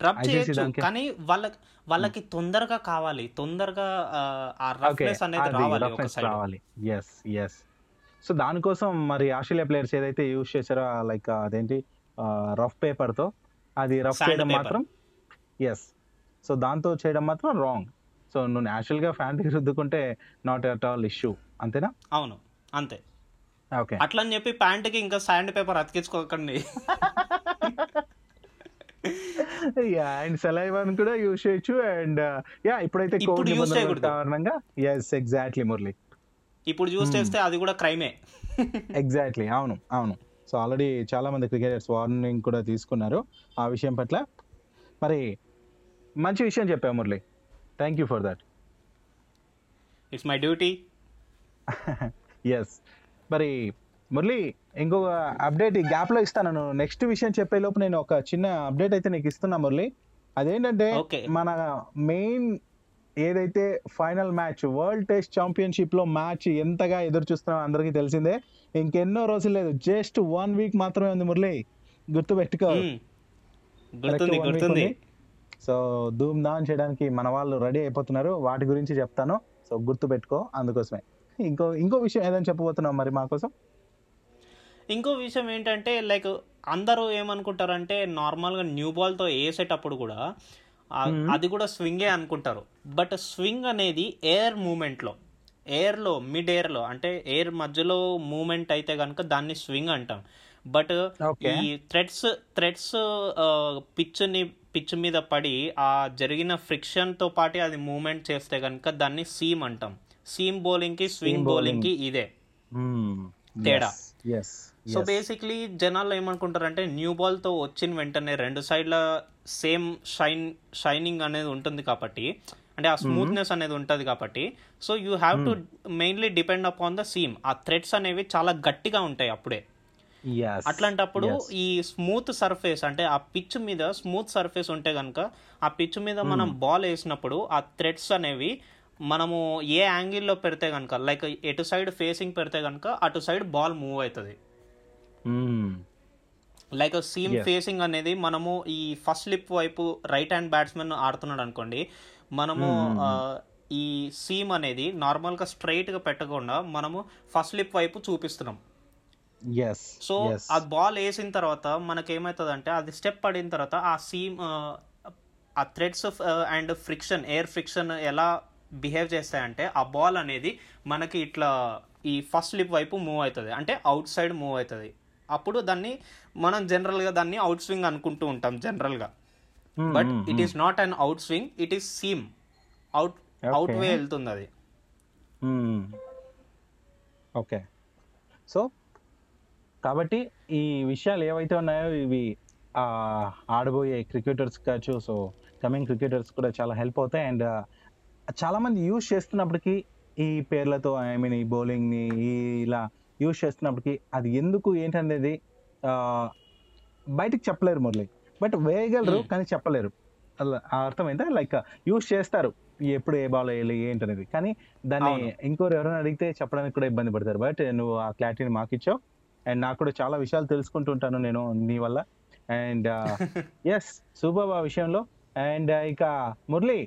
రబ్ 0.01 0.19
చేయొచ్చు 0.27 0.83
కానీ 0.83 1.03
వాళ్ళకి 1.23 1.59
వాళ్ళకి 1.87 2.21
తొందరగా 2.33 2.77
కావాలి. 2.87 3.25
తొందరగా 3.39 3.87
ఆ, 4.15 4.69
రఫ్నెస్ 4.81 5.23
అనేది 5.23 5.51
రావాలి 5.57 5.87
ఒక 5.89 6.07
సైడ్ 6.15 6.27
రావాలి. 6.27 6.59
ఎస్ 6.91 7.13
ఎస్ 7.39 7.59
సో 8.25 8.35
దానికోసం 8.35 8.91
మరి 9.09 9.27
ఆస్ట్రేలియా 9.31 9.67
ప్లేయర్స్ 9.67 9.95
ఏదైతే 9.95 10.25
యూజ్ 10.31 10.51
చేశారో 10.57 10.85
లైక్ 11.03 11.31
అదేంటి? 11.39 11.79
రఫ్ 12.59 12.77
పేపర్తో 12.83 13.27
అది 13.77 13.97
రఫ్ 14.03 14.21
చేయడం. 14.23 14.49
మాత్రం 14.53 14.83
ఎస్ 15.65 15.85
సో 16.45 16.55
దాంతో 16.57 16.91
చేయడం 17.03 17.25
మాత్రం 17.27 17.51
రాంగ్ 17.63 17.89
సో 18.35 18.41
నువ్వు 18.47 18.67
నేచురల్గా 18.69 19.11
ఫ్యాంట్కి 19.13 19.49
రుద్దుకుంటే 19.49 20.01
నాట్ 20.45 20.67
అట్ 20.67 20.85
ఆల్ 20.85 21.07
ఇష్యూ 21.07 21.31
అంతేనా? 21.61 21.91
అవును. 22.13 22.37
అంతే. 22.73 22.99
ఓకే 23.73 23.97
అట్లని 23.97 24.35
చెప్పి 24.35 24.53
ప్యాంట్కి 24.61 24.99
ఇంకా 24.99 25.19
శాండ్ 25.21 25.51
పేపర్ 25.57 25.79
అతికించుకోకండి. 25.79 26.57
యా 29.95 30.09
అండ్ 30.23 30.39
సెలైవన్ 30.39 30.91
కూడా 30.97 31.15
యూజ్ 31.15 31.41
చేయొచ్చు 31.47 31.75
అండ్ 31.91 32.21
యా 32.69 32.77
ఇప్పుడైతే 32.79 33.17
ఇప్పుడు 33.17 33.37
కోవిడ్ 33.37 33.51
నిబంధనల. 33.53 33.99
కారణంగా 34.09 34.55
ఎస్ 34.93 35.11
ఎగ్జాక్ట్లీ 35.15 35.63
మురళి 35.63 35.93
ఇప్పుడు 36.67 36.91
యూస్ 36.91 37.13
చేస్తే 37.17 37.39
అది 37.39 37.57
కూడా 37.57 37.73
క్రైమే 37.73 38.11
ఎగ్జాక్ట్లీ 38.95 39.47
అవును 39.59 39.77
అవును. 39.93 40.15
సో 40.51 40.59
ఆల్రెడీ 40.59 40.89
చాలా 41.13 41.29
మంది 41.31 41.49
క్రికెటర్స్ 41.49 41.89
వార్నింగ్ 41.91 42.43
కూడా 42.43 42.61
తీసుకున్నారు 42.61 43.19
ఆ 43.57 43.67
విషయం 43.67 43.95
పట్ల. 43.95 44.17
మరి 45.03 45.21
మంచి 46.17 46.43
విషయం 46.45 46.67
చెప్పావు 46.71 46.95
Murali 46.95 47.19
thank 47.79 48.01
you 48.01 48.07
for 48.07 48.23
that 48.23 48.43
it's 50.13 50.27
my 50.27 50.39
duty 50.39 50.71
yes 52.59 52.75
మరి 53.31 53.51
మురళి 54.13 54.55
ఇంకొక 54.77 55.07
అప్డేట్ 55.41 55.79
ఈ 55.79 55.83
గ్యాప్లో 55.83 56.21
ఇస్తాను 56.21 56.73
నెక్స్ట్ 56.73 57.05
విషయం 57.05 57.31
చెప్పే 57.41 57.59
లోపు 57.59 57.79
నేను 57.79 57.99
ఒక 57.99 58.13
చిన్న 58.13 58.47
అప్డేట్ 58.47 58.93
అయితే 58.93 59.09
నీకు 59.09 59.27
ఇస్తున్నా 59.27 59.57
మురళి. 59.57 59.93
అదేంటంటే. 60.39 60.93
మన 61.29 61.81
మెయిన్ 61.97 62.59
ఏదైతే 63.19 63.83
ఫైనల్ 63.91 64.33
మ్యాచ్ 64.33 64.67
వరల్డ్ 64.67 65.07
టెస్ట్ 65.07 65.39
ఛాంపియన్షిప్లో 65.41 66.05
మ్యాచ్ 66.05 66.49
ఎంతగా 66.49 67.01
ఎదురు 67.01 67.25
చూస్తున్నాం 67.33 67.65
అందరికీ 67.65 67.91
తెలిసిందే. 67.91 68.41
ఇంకెన్నో 68.77 69.27
రోజులు 69.27 69.55
లేదు. 69.55 69.73
జస్ట్ 69.73 70.21
వన్ 70.21 70.55
వీక్ 70.55 70.77
మాత్రమే 70.77 71.11
ఉంది 71.11 71.25
మురళి. 71.25 71.65
గుర్తు 72.11 72.35
పెట్టుకో. 72.35 72.71
సో 75.63 76.11
ధూమ్ 76.15 76.45
ధామ్ 76.45 76.71
చేయడానికి 76.71 77.09
మన 77.09 77.29
వాళ్ళు 77.29 77.57
రెడీ 77.57 77.81
అయిపోతున్నారు. 77.81 78.31
వాటి 78.31 78.65
గురించి 78.65 78.99
చెప్తాను. 78.99 79.41
సో 79.71 79.79
గుర్తు 79.79 80.07
పెట్టుకో 80.07 80.49
అందుకోసమే. 80.55 81.01
ఇంకో 81.47 81.75
ఇంకో 81.75 81.99
విషయం 81.99 82.23
ఏదైనా 82.23 82.45
చెప్పబోతున్నావు 82.49 82.95
మరి 82.95 83.11
మా 83.11 83.25
కోసం? 83.25 83.51
ఇంకో 84.91 85.13
విషయం 85.13 85.51
ఏంటంటే 85.51 86.01
లైక్ 86.01 86.27
అందరూ 86.69 87.11
ఏమనుకుంటారంటే 87.11 88.07
నార్మల్గా 88.07 88.63
న్యూ 88.63 88.91
బాల్తో 88.91 89.25
వేసేటప్పుడు 89.25 89.97
కూడా 89.97 90.35
అది 91.33 91.49
కూడా 91.49 91.67
స్వింగే 91.67 92.09
అనుకుంటారు. 92.09 92.63
బట్ 92.87 93.11
స్వింగ్ 93.17 93.65
అనేది 93.65 94.17
ఎయిర్ 94.25 94.55
మూమెంట్లో 94.55 95.15
ఎయిర్లో 95.67 96.19
మిడ్ 96.21 96.51
ఎయిర్లో 96.51 96.83
అంటే 96.83 97.25
ఎయిర్ 97.27 97.51
మధ్యలో 97.51 98.17
మూమెంట్ 98.17 98.73
అయితే 98.73 98.97
కనుక 98.97 99.23
దాన్ని 99.23 99.55
స్వింగ్ 99.55 99.89
అంటాం. 99.89 100.23
బట్. 100.67 100.93
ఈ 101.65 101.77
థ్రెడ్స్ 101.91 102.23
థ్రెడ్స్ 102.57 102.93
పిచ్ని 103.99 104.45
పిచ్ 104.75 104.97
మీద 104.97 105.15
పడి 105.15 105.73
ఆ 105.79 106.09
జరిగిన 106.15 106.55
ఫ్రిక్షన్తో 106.55 107.29
పాటు 107.29 107.59
అది 107.59 107.77
మూమెంట్ 107.77 108.31
చేస్తే 108.31 108.61
కనుక 108.61 108.91
దాన్ని 108.91 109.25
సీమ్ 109.25 109.63
అంటాం. 109.65 109.97
సీమ్ 110.27 110.63
బౌలింగ్కి 110.63 111.09
స్వింగ్ 111.09 111.45
బౌలింగ్కి 111.45 112.07
ఇదే. 112.07 112.33
తేడా. 113.65 113.93
సో 114.93 115.01
బేసిక్లీ 115.11 115.59
జనాలు 115.83 116.13
ఏమనుకుంటారంటే 116.17 116.83
న్యూ 116.97 117.13
బాల్తో 117.15 117.51
వచ్చిన 117.61 117.91
వెంటనే 117.99 118.35
రెండు 118.43 118.63
సైడ్ల 118.69 118.97
సేమ్ 119.57 119.87
షైన్ 120.15 120.45
షైనింగ్ 120.81 121.23
అనేది 121.27 121.51
ఉంటుంది 121.55 121.83
కాబట్టి 121.89 122.27
అంటే 122.73 122.89
ఆ 122.89 122.97
స్మూత్నెస్ 123.05 123.53
అనేది 123.55 123.75
ఉంటుంది 123.79 124.05
కాబట్టి 124.09 124.45
so 124.83 124.93
you 125.05 125.15
have 125.17 125.39
to 125.47 125.53
mainly 126.01 126.29
depend 126.39 126.69
upon 126.69 126.97
the 126.97 127.05
seam 127.11 127.35
ఆ 127.47 127.55
థ్రెడ్స్ 127.67 127.95
అనేవి 127.99 128.25
చాలా 128.35 128.53
గట్టిగా 128.69 129.01
ఉంటాయి 129.09 129.31
అప్పుడే. 129.31 129.61
అట్లాంటప్పుడు 130.71 131.29
ఈ 131.61 131.67
స్మూత్ 131.91 132.31
సర్ఫేస్ 132.41 132.83
అంటే 132.89 133.05
ఆ 133.13 133.19
పిచ్ 133.35 133.57
మీద 133.67 133.83
స్మూత్ 134.01 134.35
సర్ఫేస్ 134.35 134.71
ఉంటే 134.75 134.91
కనుక 134.99 135.21
ఆ 135.63 135.71
పిచ్ 135.79 135.99
మీద 136.07 136.19
మనం 136.33 136.49
బాల్ 136.65 136.85
వేసినప్పుడు 136.87 137.39
ఆ 137.53 137.61
థ్రెడ్స్ 137.79 138.11
అనేవి 138.17 138.51
మనము 139.01 139.39
ఏ 139.73 139.81
యాంగిల్లో 139.87 140.35
పెడితే 140.43 140.69
కనుక 140.75 140.95
లైక్ 141.07 141.23
ఎటు 141.51 141.65
సైడ్ 141.69 141.91
ఫేసింగ్ 141.99 142.35
పెడితే 142.39 142.61
కనుక 142.67 142.87
అటు 143.07 143.21
సైడ్ 143.27 143.45
బాల్ 143.55 143.75
మూవ్ 143.81 143.99
అవుతుంది. 144.03 144.35
Like 146.73 146.97
seam. 147.11 147.33
ఫేసింగ్ 147.45 147.81
అనేది 147.81 148.15
మనము 148.25 148.53
ఈ 148.69 148.81
ఫస్ట్ 149.05 149.25
స్లిప్ 149.25 149.53
వైపు 149.53 149.85
రైట్ 150.07 150.33
హ్యాండ్ 150.33 150.51
బ్యాట్స్మెన్ 150.51 150.93
ఆడుతున్నాడు 151.07 151.43
అనుకోండి 151.43 151.81
మనము 152.33 152.67
ఆ, 153.01 153.09
ఈ 153.73 153.85
సీమ్ 154.21 154.53
అనేది 154.53 154.87
నార్మల్గా 155.03 155.45
స్ట్రైట్గా 155.45 155.99
పెట్టకుండా 155.99 156.61
మనము 156.77 156.99
ఫస్ట్ 157.35 157.51
స్లిప్ 157.51 157.77
వైపు 157.77 157.99
చూపిస్తున్నాం. 158.09 158.57
సో 160.03 160.17
ఆ 160.51 160.59
బాల్ 160.73 160.99
వేసిన 160.99 161.31
తర్వాత 161.31 161.67
మనకి 161.89 162.13
ఏమవుతుంది 162.13 162.51
అంటే 162.51 162.71
అది 162.71 162.93
స్టెప్ 162.93 163.25
పడిన 163.25 163.49
తర్వాత 163.49 163.75
ఆ 163.85 163.97
సీమ్ 164.09 164.37
ఆ 165.57 165.63
threads 165.77 166.05
and 166.55 166.73
friction 166.87 167.25
air 167.27 167.47
friction 167.47 167.93
ఎలా 168.11 168.29
బిహేవ్ 168.83 169.09
చేస్తాయంటే 169.15 169.65
ఆ 169.77 169.83
బాల్ 169.95 170.17
అనేది 170.17 170.51
మనకి 170.87 171.19
ఇట్లా 171.19 171.49
ఈ 172.05 172.21
ఫస్ట్ 172.33 172.51
స్లిప్ 172.51 172.73
వైపు 172.73 172.97
మూవ్ 173.07 173.23
అవుతుంది. 173.23 173.51
అంటే 173.51 173.81
అవుట్ 173.87 174.09
సైడ్ 174.09 174.33
మూవ్ 174.33 174.55
అవుతుంది. 174.57 174.91
అప్పుడు 175.37 175.59
దాన్ని 175.69 175.93
మనం 176.37 176.61
జనరల్గా 176.73 177.11
దాన్ని 177.19 177.39
అవుట్ 177.47 177.65
స్వింగ్ 177.67 177.89
అనుకుంటూ 177.91 178.25
ఉంటాం 178.35 178.55
జనరల్గా 178.67 179.09
but 179.97 180.13
it 180.33 180.41
is 180.45 180.55
not 180.57 180.81
an 180.85 180.95
out 181.05 181.23
swing 181.27 181.49
it 181.65 181.75
is 181.79 181.89
seam 182.01 182.23
out 182.95 183.17
out 183.57 183.75
way 183.83 183.89
వెళ్తుంది 183.97 184.31
అది. 184.35 184.47
ఓకే 187.35 187.59
సో 188.49 188.61
కాబట్టి 189.83 190.19
ఈ 190.61 190.63
విషయాలు 190.85 191.25
ఏవైతే 191.31 191.55
ఉన్నాయో 191.61 191.89
ఇవి 192.05 192.25
ఆడబోయే 193.57 193.99
క్రికెటర్స్ 194.11 194.59
కావచ్చు 194.67 194.95
సో 195.07 195.15
కమింగ్ 195.63 195.89
క్రికెటర్స్ 195.91 196.31
కూడా 196.37 196.51
చాలా 196.59 196.75
హెల్ప్ 196.81 196.99
అవుతాయి. 197.03 197.25
అండ్ 197.31 197.45
చాలా 198.43 198.59
మంది 198.65 198.81
యూజ్ 198.89 199.07
చేస్తున్నప్పటికీ 199.13 199.75
ఈ 200.17 200.29
పేర్లతో 200.51 200.91
ఐ 201.03 201.17
మీన్ 201.23 201.35
ఈ 201.41 201.45
బౌలింగ్ని 201.55 202.03
ఈ 202.29 202.33
ఇలా 202.65 202.83
యూజ్ 203.21 203.45
చేస్తున్నప్పటికీ 203.45 204.01
అది 204.15 204.31
ఎందుకు 204.35 204.77
ఏంటనేది 204.77 205.35
ఆ, 205.83 205.93
బయటికి 207.07 207.43
చెప్పలేరు 207.49 207.81
మురళి. 207.81 208.07
బట్ 208.41 208.57
వేయగలరు. 208.67 209.23
కానీ 209.23 209.45
చెప్పలేరు. 209.53 209.91
అర్థమైందా? 210.81 211.25
లైక్ 211.29 211.55
యూజ్ 211.89 212.13
చేస్తారు. 212.13 212.51
ఎప్పుడు 212.91 213.17
ఏ 213.17 213.27
బాల్ 213.27 213.51
వేయాలి 213.51 213.77
ఏంటనేది. 213.83 214.25
కానీ 214.25 214.51
దాన్ని. 214.87 215.15
ఇంకోరు 215.43 215.75
ఎవరైనా 215.75 215.99
అడిగితే 215.99 216.31
చెప్పడానికి 216.31 216.75
కూడా 216.75 216.87
ఇబ్బంది 216.87 217.11
పడతారు. 217.11 217.39
బట్ 217.39 217.61
నువ్వు 217.73 217.95
ఆ 217.97 218.11
క్లారిటీని 218.11 218.51
మాకు 218.51 218.75
ఇచ్చావు. 218.75 218.99
అండ్ 219.47 219.61
నాకు 219.63 219.79
కూడా 219.79 219.93
చాలా 220.01 220.17
విషయాలు 220.17 220.47
తెలుసుకుంటుంటాను 220.47 221.19
నేను 221.19 221.53
నీ 221.53 221.79
వల్ల. 221.79 221.99
అండ్ 222.49 222.89
ఎస్ 223.67 223.91
సూపర్ 224.21 224.51
ఆ 224.51 224.61
విషయంలో. 224.61 225.01
అండ్ 225.37 225.71
ఇక 225.87 226.05
మురళి 226.51 226.81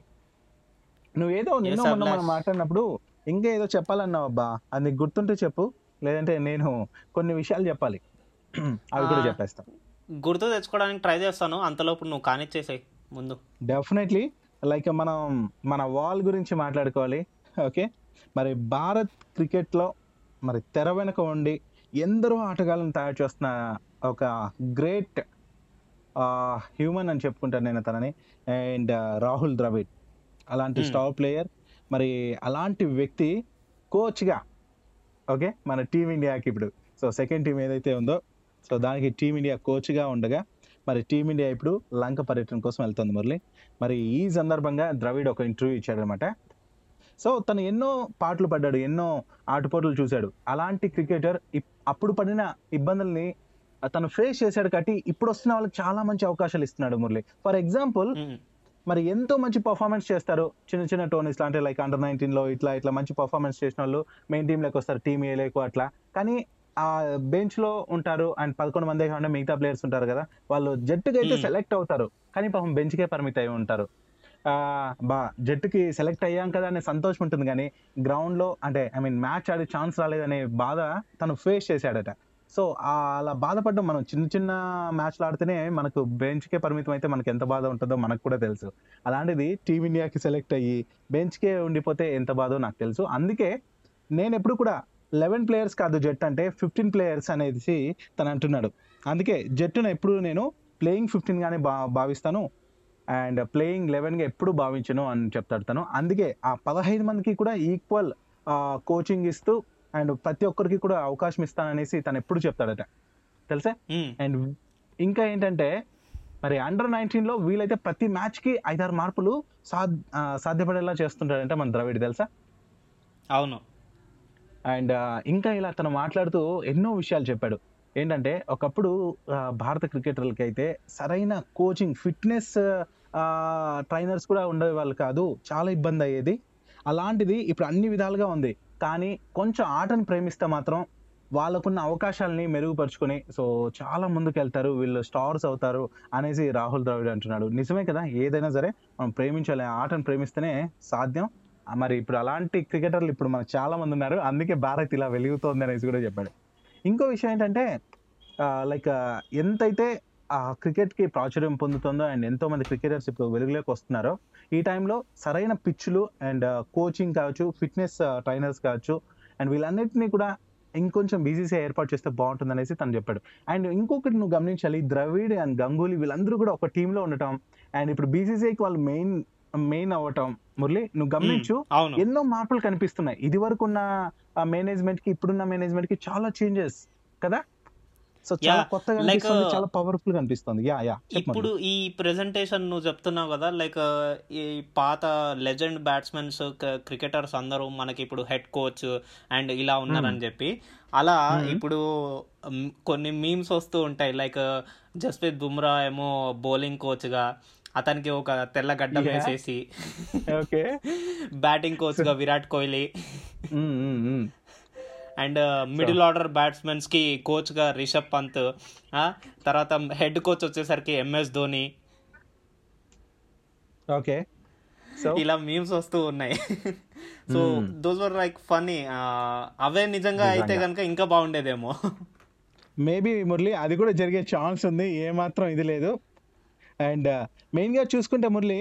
నువ్వేదో 1.16 1.60
నిన్న 1.60 1.82
మొన్న 1.84 2.04
మనం. 2.04 2.26
మాట్లాడినప్పుడు 2.28 2.84
ఇంకా 3.28 3.50
ఏదో 3.50 3.66
చెప్పాలన్నావు 3.66 4.26
అబ్బా 4.26 4.48
అది 4.74 4.92
గుర్తుంటే 4.92 5.34
చెప్పు. 5.34 5.64
లేదంటే 6.04 6.38
నేను 6.40 6.88
కొన్ని 7.16 7.34
విషయాలు 7.34 7.68
చెప్పాలి. 7.68 8.00
అవి 8.94 9.08
కూడా. 9.08 9.28
చెప్పేస్తాను 9.28 9.72
గుర్తు 10.28 10.46
తెచ్చుకోవడానికి 10.46 11.02
ట్రై 11.02 11.18
చేస్తాను. 11.18 11.60
అంతలోపు 11.62 12.04
నువ్వు 12.04 12.22
కానిచ్చేసాయి 12.22 12.82
ముందు. 13.14 13.36
డెఫినెట్లీ 13.64 14.32
లైక్ 14.66 14.90
మనం 14.92 15.50
మన 15.66 15.84
వాల్ 15.84 16.24
గురించి 16.24 16.56
మాట్లాడుకోవాలి. 16.56 17.26
ఓకే 17.66 17.90
మరి 18.38 18.54
భారత్ 18.54 19.10
క్రికెట్లో 19.36 19.94
మరి 20.44 20.62
తెర 20.76 20.92
వెనుక 20.92 21.20
ఉండి 21.22 21.62
ఎందరో 21.94 22.38
ఆటగాళ్ళని 22.38 22.92
తయారు 22.92 23.16
చేస్తున్న 23.22 23.76
ఒక 24.04 24.24
గ్రేట్ 24.80 25.20
హ్యూమన్ 26.78 27.10
అని 27.10 27.20
చెప్పుకుంటాను 27.26 27.66
నేను 27.66 27.84
తనని. 27.84 28.14
అండ్ 28.48 28.92
రాహుల్ 29.22 29.58
ద్రవిడ్. 29.58 29.88
అలాంటి 30.50 30.80
Hmm. 30.80 30.90
స్టార్ 30.90 31.14
ప్లేయర్ 31.20 31.48
మరి 31.92 32.38
అలాంటి 32.44 32.86
వ్యక్తి 32.86 33.44
కోచ్గా 33.92 34.42
ఓకే 35.28 35.50
మన 35.68 35.82
టీమిండియాకి 35.94 36.48
ఇప్పుడు. 36.50 36.68
సో 37.02 37.06
సెకండ్ 37.12 37.46
టీం 37.46 37.58
ఏదైతే 37.66 37.92
ఉందో 37.94 38.16
సో 38.70 38.78
దానికి 38.78 39.10
టీమిండియా 39.20 39.56
కోచ్గా 39.68 40.04
ఉండగా 40.08 40.40
మరి 40.88 41.02
టీమిండియా 41.12 41.50
ఇప్పుడు 41.50 41.82
లంక 42.02 42.22
పర్యటన 42.22 42.60
కోసం 42.60 42.84
వెళ్తుంది 42.84 43.14
మురళి. 43.14 43.38
మరి 43.82 43.96
ఈ 44.18 44.30
సందర్భంగా 44.30 44.86
ద్రవిడ్ 45.02 45.30
ఒక 45.34 45.42
ఇంటర్వ్యూ 45.50 45.76
ఇచ్చాడనమాట. 45.80 46.26
సో 47.24 47.30
తను 47.40 47.62
ఎన్నో 47.72 47.90
పాటలు 48.22 48.48
పడ్డాడు 48.48 48.78
ఎన్నో 48.88 49.08
ఆటపోటలు 49.50 49.96
చూశాడు. 50.02 50.30
అలాంటి 50.48 50.88
క్రికెటర్ 50.88 51.38
అప్పుడు 51.88 52.14
పడిన 52.14 52.42
ఇబ్బందుల్ని 52.74 53.28
తను 53.94 54.08
ఫేస్ 54.08 54.38
చేశాడు 54.44 54.70
కాబట్టి 54.70 55.04
ఇప్పుడు 55.08 55.30
వస్తున్న 55.32 55.54
వాళ్ళకి 55.54 55.76
చాలా 55.82 56.02
మంచి 56.10 56.24
అవకాశాలు 56.26 56.64
ఇస్తున్నాడు 56.64 56.96
మురళి. 56.96 57.22
ఫర్ 57.46 57.56
ఎగ్జాంపుల్ 57.56 58.10
మరి 58.88 59.02
ఎంతో 59.06 59.38
మంచి 59.38 59.60
పర్ఫార్మెన్స్ 59.60 60.06
చేస్తారు. 60.12 60.46
చిన్న 60.70 60.84
చిన్న 60.84 61.04
టోర్నీస్ 61.06 61.42
అంటే 61.42 61.60
లైక్ 61.60 61.80
అండర్ 61.80 62.02
నైన్టీన్లో 62.02 62.44
ఇట్లా 62.50 62.72
ఇట్లా 62.74 62.92
మంచి 62.92 63.14
పర్ఫార్మెన్స్ 63.14 63.64
చేసిన 63.64 63.80
వాళ్ళు 63.84 64.00
మెయిన్ 64.32 64.48
టీమ్లోకి 64.48 64.78
వస్తారు 64.78 65.00
టీమ్ 65.00 65.26
ఏ 65.26 65.36
లేకు 65.36 65.60
అట్లా. 65.60 65.86
కానీ 66.16 66.36
ఆ 66.78 66.88
బెంచ్లో 67.34 67.72
ఉంటారు 67.90 68.36
అండ్ 68.40 68.54
పదకొండు 68.60 68.88
మంది 68.88 69.08
కాకుండా 69.08 69.30
మిగతా 69.30 69.56
ప్లేయర్స్ 69.56 69.84
ఉంటారు 69.86 70.06
కదా 70.06 70.24
వాళ్ళు 70.52 70.76
జట్టుకి 70.90 71.18
అయితే 71.20 71.36
Hmm. 71.36 71.44
సెలెక్ట్ 71.46 71.74
అవుతారు. 71.74 72.06
కానీ 72.36 72.48
పాపం 72.48 72.72
బెంచ్ 72.74 72.96
కే 72.96 73.06
పరిమిత 73.06 73.38
అయి 73.40 73.52
ఉంటారు. 73.60 73.86
బా 75.04 75.18
జట్టుకి 75.40 75.82
సెలెక్ట్ 75.92 76.24
అయ్యాం 76.24 76.52
కదా 76.52 76.68
అనే 76.68 76.82
సంతోషం 76.82 77.22
ఉంటుంది 77.26 77.46
కానీ 77.46 77.66
గ్రౌండ్లో 78.08 78.58
అంటే 78.64 78.92
ఐ 78.98 79.00
మీన్ 79.00 79.20
మ్యాచ్ 79.20 79.52
ఆడే 79.52 79.66
ఛాన్స్ 79.76 80.00
రాలేదనే 80.00 80.40
బాధ 80.64 80.80
తను 81.22 81.36
ఫేస్ 81.36 81.68
చేశాడట. 81.72 82.10
సో 82.56 82.64
అలా 82.82 83.34
బాధపడడం 83.44 83.88
మనం 83.88 84.02
చిన్న 84.02 84.26
చిన్న 84.26 84.52
మ్యాచ్లు 84.94 85.26
ఆడితేనే 85.26 85.70
మనకు 85.70 86.04
బెంచ్కే 86.22 86.58
పరిమితం 86.58 86.92
అయితే 86.92 87.08
మనకు 87.08 87.30
ఎంత 87.30 87.44
బాధ 87.44 87.66
ఉంటుందో 87.66 87.96
మనకు 87.96 88.22
కూడా 88.24 88.38
తెలుసు. 88.38 88.68
అలాంటిది 89.08 89.48
టీమిండియాకి 89.68 90.20
సెలెక్ట్ 90.20 90.54
అయ్యి 90.54 90.78
బెంచ్కే 91.12 91.54
ఉండిపోతే 91.56 92.16
ఎంత 92.16 92.32
బాధో 92.32 92.58
నాకు 92.58 92.78
తెలుసు. 92.80 93.02
అందుకే 93.02 93.50
నేను 94.12 94.36
ఎప్పుడు 94.36 94.54
కూడా 94.54 94.76
లెవెన్ 95.14 95.48
ప్లేయర్స్ 95.48 95.76
కాదు 95.76 95.98
జట్ 96.00 96.24
అంటే 96.24 96.50
ఫిఫ్టీన్ 96.50 96.94
ప్లేయర్స్ 96.94 97.32
అనేసి 97.32 97.78
తను 98.20 98.30
అంటున్నాడు. 98.30 98.70
అందుకే 99.08 99.36
జట్టును 99.52 99.88
ఎప్పుడు 99.88 100.14
నేను 100.20 100.44
ప్లేయింగ్ 100.82 101.08
ఫిఫ్టీన్గానే 101.08 101.58
బా 101.58 101.74
భావిస్తాను. 101.86 102.44
అండ్ 103.10 103.40
ప్లేయింగ్ 103.54 103.90
లెవెన్గా 103.90 104.24
ఎప్పుడు 104.24 104.52
భావించను 104.52 105.04
అని 105.10 105.28
చెప్తాడు 105.28 105.64
తను. 105.64 105.82
అందుకే 105.94 106.28
ఆ 106.46 106.54
పదహైదు 106.68 107.04
మందికి 107.04 107.34
కూడా 107.34 107.54
ఈక్వల్ 107.54 108.12
కోచింగ్ 108.88 109.26
ఇస్తూ 109.26 109.54
అండ్ 109.94 110.12
ప్రతి 110.26 110.46
ఒక్కరికి 110.46 110.78
కూడా 110.78 110.98
అవకాశం 111.00 111.44
ఇస్తాననేసి 111.44 112.02
తను 112.02 112.18
ఎప్పుడు 112.18 112.40
చెప్తాడట. 112.46 112.84
తెలుసా? 113.50 113.72
అండ్ 114.20 114.38
ఇంకా 115.00 115.24
ఏంటంటే 115.26 115.68
మరి 116.44 116.58
అండర్ 116.58 116.92
నైన్టీన్లో 116.92 117.36
వీలైతే 117.36 117.76
ప్రతి 117.76 118.08
మ్యాచ్కి 118.08 118.54
ఐదారు 118.68 118.92
మార్పులు 118.92 119.34
సాధ్ 119.66 119.96
సాధ్యపడేలా 120.36 120.94
చేస్తుంటాడంటే 121.02 121.56
మన 121.56 121.72
ద్రవిడ్ 121.72 122.00
తెలుసా? 122.02 122.26
అవును. 123.30 123.60
అండ్ 124.66 124.94
ఇంకా 125.28 125.52
ఇలా 125.54 125.72
తను 125.72 125.90
మాట్లాడుతూ 125.90 126.64
ఎన్నో 126.64 126.94
విషయాలు 126.94 127.24
చెప్పాడు. 127.24 127.58
ఏంటంటే 127.98 128.34
ఒకప్పుడు 128.50 128.92
భారత 129.56 129.86
క్రికెటర్లకి 129.86 130.44
అయితే 130.44 130.66
సరైన 130.90 131.34
కోచింగ్ 131.56 131.96
ఫిట్నెస్ 131.96 132.54
ట్రైనర్స్ 133.80 134.28
కూడా 134.28 134.48
ఉండేవాళ్ళు 134.48 134.96
కాదు. 134.96 135.38
చాలా 135.52 135.72
ఇబ్బంది 135.72 136.04
అయ్యేది. 136.04 136.34
అలాంటిది 136.88 137.38
ఇప్పుడు 137.52 137.68
అన్ని 137.68 137.88
విధాలుగా 137.88 138.28
ఉంది. 138.28 138.52
కానీ 138.84 139.20
కొంచెం 139.36 139.66
ఆటను 139.68 140.04
ప్రేమిస్తే 140.04 140.46
మాత్రం 140.46 140.80
వాళ్ళకున్న 141.34 141.80
అవకాశాలని 141.80 142.48
మెరుగుపరుచుకొని 142.48 143.24
సో 143.38 143.44
చాలా 143.82 144.08
ముందుకు 144.08 144.40
వెళ్తారు 144.40 144.70
వీళ్ళు 144.70 145.02
స్టార్స్ 145.02 145.46
అవుతారు 145.46 145.84
అనేసి 146.14 146.52
రాహుల్ 146.52 146.84
ద్రవిడ్ 146.84 147.10
అంటున్నాడు. 147.10 147.46
నిజమే 147.60 147.84
కదా? 147.86 148.06
ఏదైనా 148.24 148.50
సరే 148.50 148.70
మనం 149.00 149.10
ప్రేమించాలి 149.10 149.64
ఆటను 149.64 150.04
ప్రేమిస్తేనే 150.04 150.52
సాధ్యం. 150.82 151.28
మరి 151.76 151.96
ఇప్పుడు 151.98 152.18
అలాంటి 152.18 152.62
క్రికెటర్లు 152.62 153.12
ఇప్పుడు 153.12 153.30
మనకు 153.30 153.58
చాలా 153.58 153.78
మంది 153.78 153.94
ఉన్నారు 153.94 154.18
అందుకే 154.30 154.54
భారత్ 154.68 154.94
ఇలా 154.94 155.08
వెలుగుతోంది 155.08 155.64
అనేసి 155.66 155.86
కూడా 155.86 156.00
చెప్పాడు. 156.00 156.32
ఇంకో 156.86 157.06
విషయం 157.06 157.32
ఏంటంటే 157.32 157.66
లైక్ 158.64 158.92
ఎంతైతే 159.36 159.88
ఆ 160.30 160.54
క్రికెట్కి 160.62 161.06
ప్రాచుర్యం 161.06 161.56
పొందుతుందో 161.56 162.04
అండ్ 162.04 162.26
ఎంతో 162.26 162.48
మంది 162.48 162.64
క్రికెటర్స్ 162.64 163.10
ఇప్పుడు 163.10 163.28
వెలుగులోకి 163.28 163.72
వస్తున్నారో 163.72 164.14
ఈ 164.54 164.62
టైంలో 164.62 165.04
సరైన 165.18 165.54
పిచ్లు 165.66 166.10
అండ్ 166.22 166.46
కోచింగ్ 166.74 167.14
కావచ్చు 167.14 167.54
ఫిట్నెస్ 167.60 167.98
ట్రైనర్స్ 168.20 168.60
కావచ్చు 168.60 168.96
అండ్ 169.40 169.52
వీళ్ళన్నిటినీ 169.52 170.08
కూడా 170.08 170.30
ఇంకొంచెం 170.74 171.24
బీసీసీ 171.24 171.56
ఏర్పాటు 171.56 171.90
చేస్తే 171.94 172.10
బాగుంటుంది 172.10 172.52
అనేసి 172.52 172.74
తను 172.76 172.96
చెప్పాడు. 172.96 173.20
అండ్ 173.50 173.68
ఇంకొకటి 173.68 174.16
నువ్వు 174.16 174.36
గమనించాలి 174.36 174.82
ద్రవిడ్ 174.82 175.34
అండ్ 175.34 175.62
గంగూలీ 175.62 175.96
వీళ్ళందరూ 175.96 176.38
కూడా 176.38 176.52
ఒక 176.52 176.66
టీంలో 176.66 177.04
ఉండటం 177.04 177.34
అండ్ 177.74 177.92
ఇప్పుడు 177.92 178.08
బీసీసీకి 178.08 178.64
వాళ్ళు 178.64 178.80
మెయిన్ 178.80 179.14
మెయిన్ 179.58 179.94
అవ్వటం. 179.94 180.30
మురళి 180.60 180.90
నువ్వు 180.96 181.12
గమనించు 181.16 181.56
ఎన్నో 182.04 182.22
మార్పులు 182.24 182.60
కనిపిస్తున్నాయి. 182.60 183.18
ఇది 183.22 183.38
వరకు 183.38 183.66
ఉన్న 183.66 183.80
మేనేజ్మెంట్కి 184.44 185.12
ఇప్పుడున్న 185.12 185.44
మేనేజ్మెంట్కి 185.44 185.98
చాలా 186.10 186.32
చేంజెస్ 186.40 186.78
కదా? 187.22 187.40
సో 188.26 188.34
చాలా 188.44 188.64
కొత్తగా 188.72 189.00
కనిపిస్తుంది 189.00 189.44
uh, 189.44 189.54
చాలా 189.54 189.68
పవర్ఫుల్ 189.76 190.14
కనిపిస్తుంది 190.18 190.62
యా 190.68 190.78
యా 190.88 190.96
ఇప్పుడు 191.22 191.50
ఈ 191.70 191.74
ప్రెజెంటేషన్ 192.00 192.70
నువ్వు 192.70 192.86
చెప్తున్నావు 192.88 193.30
కదా 193.34 193.48
లైక్ 193.60 193.80
ఈ 194.36 194.44
పాత 194.78 195.04
లెజెండ్ 195.48 195.80
బ్యాట్స్మెన్స్ 195.88 196.40
క్రికెటర్స్ 196.88 197.36
అందరూ 197.36 197.66
మనకి 197.80 198.02
ఇప్పుడు 198.06 198.24
హెడ్ 198.30 198.48
కోచ్ 198.52 198.86
అండ్ 199.32 199.52
ఇలా 199.56 199.76
ఉన్నారని 199.86 200.24
చెప్పి. 200.26 200.50
అలా 200.94 201.18
Hmm. 201.34 201.50
ఇప్పుడు 201.54 201.78
మ్, 202.54 202.70
కొన్ని 202.84 203.12
మీమ్స్ 203.22 203.52
వస్తూ 203.52 203.78
ఉంటాయి 203.82 204.14
లైక్ 204.14 204.40
జస్ప్రీత్ 204.98 205.38
బుమ్రా 205.38 205.74
ఏమో 205.86 206.10
బౌలింగ్ 206.44 206.80
కోచ్గా 206.80 207.26
అతనికి 207.76 208.12
ఒక 208.14 208.32
తెల్ల 208.56 208.72
గడ్డం. 208.74 209.04
వేసేసి. 209.10 209.56
ఓకే 210.40 210.62
బ్యాటింగ్ 211.46 211.78
కోచ్గా 211.78 212.14
Virat 212.20 212.48
Kohli. 212.48 212.84
And 215.18 215.40
middle 215.76 216.02
order 216.02 216.28
బ్యాట్స్మెన్స్కి 216.32 217.24
కోచ్గా 217.26 217.72
రిషబ్ 217.72 218.14
పంత్ 218.14 218.40
ఆ, 218.94 219.04
తర్వాత 219.46 219.74
హెడ్ 219.94 220.20
కోచ్ 220.20 220.46
వచ్చేసరికి 220.46 220.92
ఎంఎస్ 220.94 221.32
ధోని. 221.32 221.66
ఓకే 223.88 224.18
సో 224.88 225.10
ఇలా 225.18 225.36
మీమ్స్ 225.44 225.72
వస్తూ 225.72 226.06
ఉన్నాయి. 226.06 226.36
So. 227.34 227.40
Those 227.82 228.00
were 228.00 228.14
like 228.14 228.40
funny 228.40 228.78
అవే 229.60 229.86
నిజంగా 229.88 230.26
అయితే. 230.30 230.54
కనుక 230.58 230.80
ఇంకా 230.86 231.06
బాగుండేదేమో. 231.06 231.72
మేబీ 232.80 233.24
మురళి 233.24 233.54
అది 233.56 233.76
కూడా 233.76 233.92
జరిగే 233.92 234.22
ఛాన్స్ 234.32 234.66
ఉంది. 234.66 234.88
ఏ 235.00 235.12
మాత్రం 235.12 235.48
ఇది 235.48 235.64
లేదు. 235.64 235.92
అండ్ 236.80 237.10
మెయిన్గా 237.54 237.84
చూసుకుంటే 237.94 238.28
మురళి 238.28 238.60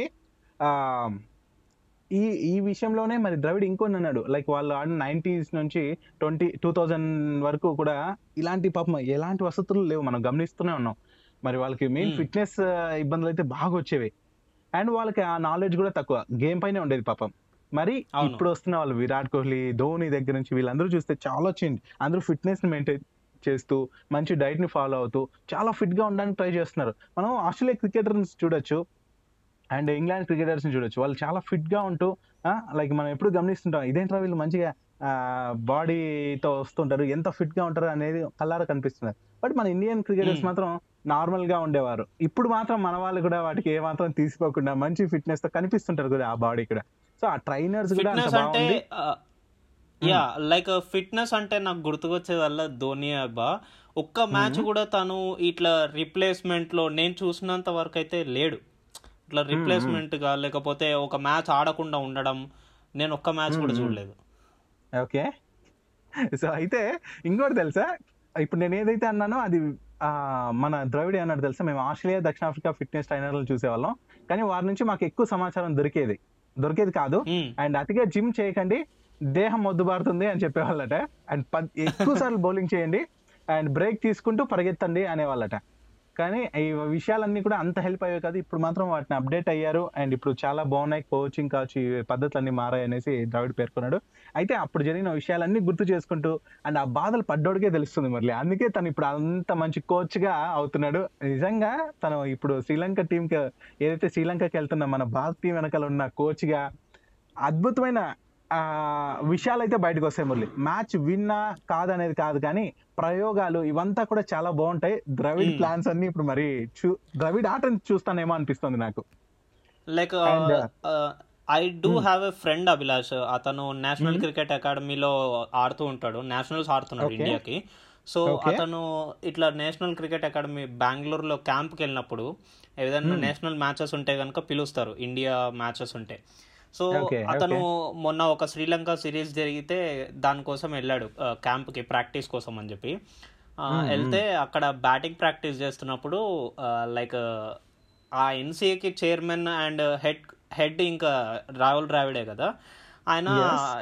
ఈ 2.12 2.20
ఈ 2.52 2.60
విషయంలోనే 2.60 3.16
మరి 3.16 3.36
ద్రవిడ్ 3.42 3.64
ఇంకొని 3.64 3.96
అన్నాడు. 3.96 4.24
లైక్ 4.28 4.50
వాళ్ళు 4.50 4.74
ఆడిన 4.74 4.96
నైన్టీస్ 4.96 5.54
నుంచి 5.54 5.82
ట్వంటీ 6.20 6.52
టూ 6.62 6.72
థౌజండ్ 6.72 7.44
వరకు 7.44 7.76
కూడా 7.76 8.16
ఇలాంటి 8.38 8.68
పాపం 8.68 8.98
ఎలాంటి 8.98 9.44
వసతులు 9.44 9.80
లేవు. 9.80 10.02
మనం 10.02 10.26
గమనిస్తూనే 10.26 10.72
ఉన్నాం. 10.72 10.96
మరి 11.44 11.56
వాళ్ళకి 11.56 11.88
మెయిన్. 11.88 12.12
ఫిట్నెస్ 12.12 12.56
ఇబ్బందులు 12.98 13.28
అయితే 13.28 13.42
బాగా 13.42 13.76
వచ్చేవి. 13.76 14.12
అండ్ 14.74 14.90
వాళ్ళకి 14.90 15.22
ఆ 15.22 15.36
నాలెడ్జ్ 15.38 15.76
కూడా 15.76 15.90
తక్కువ. 15.90 16.24
గేమ్ 16.42 16.62
పైనే 16.64 16.80
ఉండేది 16.80 17.02
పాపం. 17.02 17.30
మరి. 17.74 18.06
ఇప్పుడు 18.24 18.50
వస్తున్న 18.50 18.76
వాళ్ళు 18.76 18.94
విరాట్ 18.94 19.28
కోహ్లీ 19.28 19.72
ధోని 19.72 20.10
దగ్గర 20.10 20.32
నుంచి 20.32 20.54
వీళ్ళందరూ 20.54 20.88
చూస్తే 20.88 21.16
చాలా 21.28 21.50
చేంజ్ 21.50 21.80
అందరూ 22.02 22.20
ఫిట్నెస్ని 22.20 22.70
మెయింటైన్ 22.70 23.00
చేస్తూ 23.48 23.88
మంచి 24.12 24.34
డైట్ని 24.34 24.66
ఫాలో 24.66 24.98
అవుతూ 24.98 25.28
చాలా 25.54 25.70
ఫిట్గా 25.70 26.04
ఉండడానికి 26.06 26.36
ట్రై 26.36 26.50
చేస్తున్నారు. 26.50 26.94
మనం 27.18 27.30
ఆస్ట్రేలియా 27.36 27.74
క్రికెటర్స్ 27.74 28.44
చూడొచ్చు. 28.44 28.78
అండ్ 29.74 29.90
ఇంగ్లాండ్ 29.98 30.26
క్రికెటర్స్ని 30.30 30.72
చూడొచ్చు. 30.74 30.98
వాళ్ళు 31.02 31.16
చాలా 31.24 31.40
ఫిట్గా 31.50 31.80
ఉంటూ 31.90 32.08
లైక్ 32.78 32.92
మనం 32.98 33.10
ఎప్పుడు 33.14 33.30
గమనిస్తుంటాం 33.38 33.84
ఇదేంట్రా 33.90 34.20
వీళ్ళు 34.22 34.38
మంచిగా 34.42 34.70
బాడీతో 35.70 36.50
వస్తుంటారు 36.60 37.04
ఎంత 37.14 37.28
ఫిట్గా 37.36 37.62
ఉంటారు 37.68 37.88
అనేది 37.94 38.18
కల్లారా 38.40 38.64
కనిపిస్తున్నారు. 38.70 39.16
బట్ 39.44 39.54
మన 39.58 39.66
ఇండియన్ 39.74 40.02
క్రికెటర్స్. 40.08 40.44
మాత్రం 40.48 40.68
నార్మల్గా 41.12 41.58
ఉండేవారు. 41.66 42.04
ఇప్పుడు 42.26 42.48
మాత్రం 42.48 42.78
మన 42.86 42.96
వాళ్ళు 43.04 43.20
కూడా 43.26 43.38
వాటికి 43.46 43.68
ఏ 43.74 43.78
మాత్రం 43.86 44.10
తీసుకోకుండా 44.20 44.72
మంచి 44.82 45.04
ఫిట్నెస్తో 45.12 45.48
కనిపిస్తుంటారు 45.56 46.10
కూడా 46.14 46.26
ఆ 46.32 46.34
బాడీ 46.46 46.64
కూడా. 46.72 46.82
సో 47.22 47.26
ఆ 47.32 47.36
ట్రైనర్స్ 47.48 47.94
కూడా 48.00 48.12
అంత 48.16 48.28
బాగుంది 48.36 48.78
యా 50.02 50.22
లైక్ 50.52 50.70
ఫిట్నెస్ 50.92 51.32
అంటే 51.38 51.56
నాకు 51.66 51.80
గుర్తుకొచ్చేదల్లా 51.88 52.64
ధోని 52.82 53.10
అబ్బా. 53.24 53.48
ఒక్క 53.96 54.20
మ్యాచ్ 54.34 54.58
కూడా 54.68 54.82
తను 54.94 55.18
ఇట్లా 55.48 55.72
రిప్లేస్మెంట్లో 55.94 56.84
నేను 56.98 57.14
చూసినంత 57.22 57.68
వరకు 57.78 57.96
అయితే 57.98 58.20
లేడు. 58.36 58.58
ఇట్లా 59.32 59.42
రిప్లేస్మెంట్గా 59.50 60.30
లేకపోతే 60.36 60.86
ఒక 61.04 61.16
మ్యాచ్ 61.26 61.46
ఆడకుండా 61.58 61.98
ఉండడం 62.06 62.38
నేను 62.94 63.12
ఒక్క 63.16 63.30
మ్యాచ్ 63.36 63.54
కూడా 63.60 63.74
చూడలేదు. 63.76 64.12
ఓకే. 65.02 65.22
సో 66.40 66.46
అయితే 66.56 66.80
ఇంకోటి 67.28 67.54
తెలుసా? 67.54 67.84
ఇప్పుడు 68.34 68.60
నేను 68.62 68.74
ఏదైతే 68.80 69.06
అన్నానో 69.12 69.38
అది 69.46 69.58
మన 70.62 70.82
ద్రవిడ్ 70.92 71.16
అన్నాడు 71.22 71.42
తెలుసా? 71.46 71.64
మేము 71.68 71.80
ఆస్ట్రేలియా 71.88 72.20
దక్షిణాఫ్రికా 72.28 72.72
ఫిట్నెస్ 72.80 73.06
ట్రైనర్లు 73.06 73.42
చూసేవాళ్ళం. 73.52 73.94
కానీ 74.30 74.42
వారి 74.52 74.66
నుంచి 74.66 74.84
మాకు 74.90 75.04
ఎక్కువ 75.04 75.26
సమాచారం 75.26 75.76
దొరికేది. 75.80 76.18
దొరికేది 76.56 76.94
కాదు. 77.00 77.20
అండ్ 77.62 77.76
అతిగా 77.82 78.04
జిమ్ 78.14 78.32
చేయకండి 78.40 78.80
దేహం 79.22 79.60
మొద్దుబారుతుంది 79.68 80.26
అని 80.30 80.40
చెప్పేవాళ్ళట. 80.44 80.94
అండ్ 81.32 81.44
ఎక్కువ 81.88 82.14
సార్లు 82.22 82.40
బౌలింగ్ 82.46 82.72
చేయండి 82.74 83.02
అండ్ 83.48 83.70
బ్రేక్ 83.78 84.00
తీసుకుంటూ 84.02 84.44
పరిగెత్తండి 84.54 85.04
అనేవాళ్ళట. 85.14 85.56
కానీ 86.16 86.40
ఈ 86.58 86.64
విషయాలన్నీ 86.94 87.40
కూడా 87.44 87.56
అంత 87.62 87.78
హెల్ప్ 87.80 88.02
అయ్యాయి 88.06 88.22
కాదు. 88.24 88.36
ఇప్పుడు 88.42 88.60
మాత్రం 88.60 88.86
వాటిని 88.88 89.14
అప్డేట్ 89.18 89.48
అయ్యారు. 89.48 89.82
అండ్ 89.96 90.12
ఇప్పుడు 90.16 90.32
చాలా 90.42 90.62
బాగున్నాయి. 90.72 91.02
కోచింగ్ 91.12 91.50
కావచ్చు 91.50 91.76
ఈ 91.82 92.02
పద్ధతులన్నీ 92.10 92.52
మారాయి 92.58 92.84
అనేసి 92.84 93.12
ద్రావిడ్ 93.32 93.54
పేర్కొన్నాడు. 93.58 93.98
అయితే 94.36 94.54
అప్పుడు 94.64 94.82
జరిగిన 94.88 95.10
విషయాలన్నీ 95.20 95.60
గుర్తు 95.68 95.86
చేసుకుంటూ 95.92 96.32
అండ్ 96.66 96.80
ఆ 96.82 96.84
బాధలు 96.98 97.26
పడ్డోడికే 97.30 97.70
తెలుస్తుంది 97.70 98.10
మరి 98.16 98.32
అందుకే 98.40 98.68
తను 98.68 98.88
ఇప్పుడు 98.92 99.08
అంత 99.12 99.52
మంచి 99.62 99.82
కోచ్గా 99.92 100.34
అవుతున్నాడు. 100.58 101.02
నిజంగా 101.24 101.72
తను 102.04 102.18
ఇప్పుడు 102.34 102.56
శ్రీలంక 102.60 103.00
టీంకి 103.12 103.38
ఏదైతే 103.84 104.08
శ్రీలంకకి 104.08 104.56
వెళ్తున్న 104.56 104.84
మన 104.86 105.02
భారత్ 105.16 105.40
టీం 105.42 105.54
వెనకాల 105.54 105.86
ఉన్న 105.92 106.04
కోచ్గా 106.20 106.62
అద్భుతమైన 107.36 108.00
విషయాలు 109.30 109.62
అయితే 109.64 109.76
బయటకు 109.84 110.04
వస్తాయి 110.06 110.26
మురళి 110.28 110.46
మ్యాచ్ 110.58 110.94
విన్నా 111.04 111.38
కాదనేది 111.70 112.14
కాదు 112.14 112.38
కానీ 112.38 112.64
ప్రయోగాలు 112.98 113.58
ఇవంతా 113.58 114.02
కూడా 114.04 114.22
చాలా 114.34 114.50
బాగుంటాయి. 114.50 115.02
ద్రవిడ్. 115.08 115.58
ప్లాన్స్ 115.58 115.88
అన్ని 115.88 116.06
ఇప్పుడు 116.06 116.24
మరి 116.24 116.64
చూ 116.64 116.96
ద్రవిడ్ 117.16 117.46
ఆటను 117.46 117.80
చూస్తానేమో 117.92 118.34
అనిపిస్తుంది 118.34 118.78
నాకు. 118.78 119.04
Like 119.88 120.14
I 121.50 121.68
do 121.68 121.98
have 121.98 122.24
a 122.24 122.30
friend 122.30 122.70
Abhilash. 122.70 123.12
అతను 123.12 123.72
నేషనల్ 123.72 124.20
క్రికెట్ 124.20 124.52
అకాడమీలో 124.52 125.46
ఆడుతూ 125.54 125.84
ఉంటాడు. 125.84 126.18
నేషనల్స్ 126.18 126.70
ఆడుతున్నాడు. 126.70 127.12
ఇండియాకి. 127.12 127.64
సో. 128.06 128.40
అతను 128.46 129.14
ఇట్లా 129.24 129.50
నేషనల్ 129.50 129.96
క్రికెట్ 129.96 130.24
అకాడమీ 130.24 130.66
బెంగళూరులో 130.66 131.36
క్యాంప్కి 131.36 131.82
వెళ్ళినప్పుడు 131.82 132.36
ఏదైనా 132.78 133.16
నేషనల్ 133.16 133.58
మ్యాచెస్ 133.58 133.94
ఉంటే 133.94 134.18
కనుక 134.18 134.38
పిలుస్తారు. 134.38 134.96
ఇండియా 134.98 135.48
మ్యాచెస్ 135.48 135.96
ఉంటే. 135.96 136.22
సో 136.74 137.10
అతను 137.30 137.92
మొన్న 137.92 138.22
ఒక 138.22 138.44
శ్రీలంక 138.44 138.94
సిరీస్ 138.94 139.34
జరిగితే 139.34 140.08
దానికోసం 140.12 140.70
వెళ్ళాడు 140.72 141.10
క్యాంప్కి 141.22 141.82
ప్రాక్టీస్ 141.82 142.28
కోసం 142.28 142.58
అని 142.58 142.70
చెప్పి. 142.70 142.98
వెళ్తే 143.88 144.34
అక్కడ 144.34 144.70
బ్యాటింగ్ 144.70 145.14
ప్రాక్టీస్ 145.14 145.60
చేస్తున్నప్పుడు 145.60 146.52
లైక్ 146.84 147.14
ఆ 148.14 148.30
ఎన్సీఏకి 148.30 148.96
చైర్మన్ 149.04 149.48
అండ్ 149.48 149.82
హెడ్ 150.04 150.22
హెడ్ 150.52 150.82
ఇంకా 150.82 151.42
రాహుల్ 151.56 151.86
ద్రావిడే 151.86 152.24
కదా. 152.24 152.54
ఆయన 153.08 153.28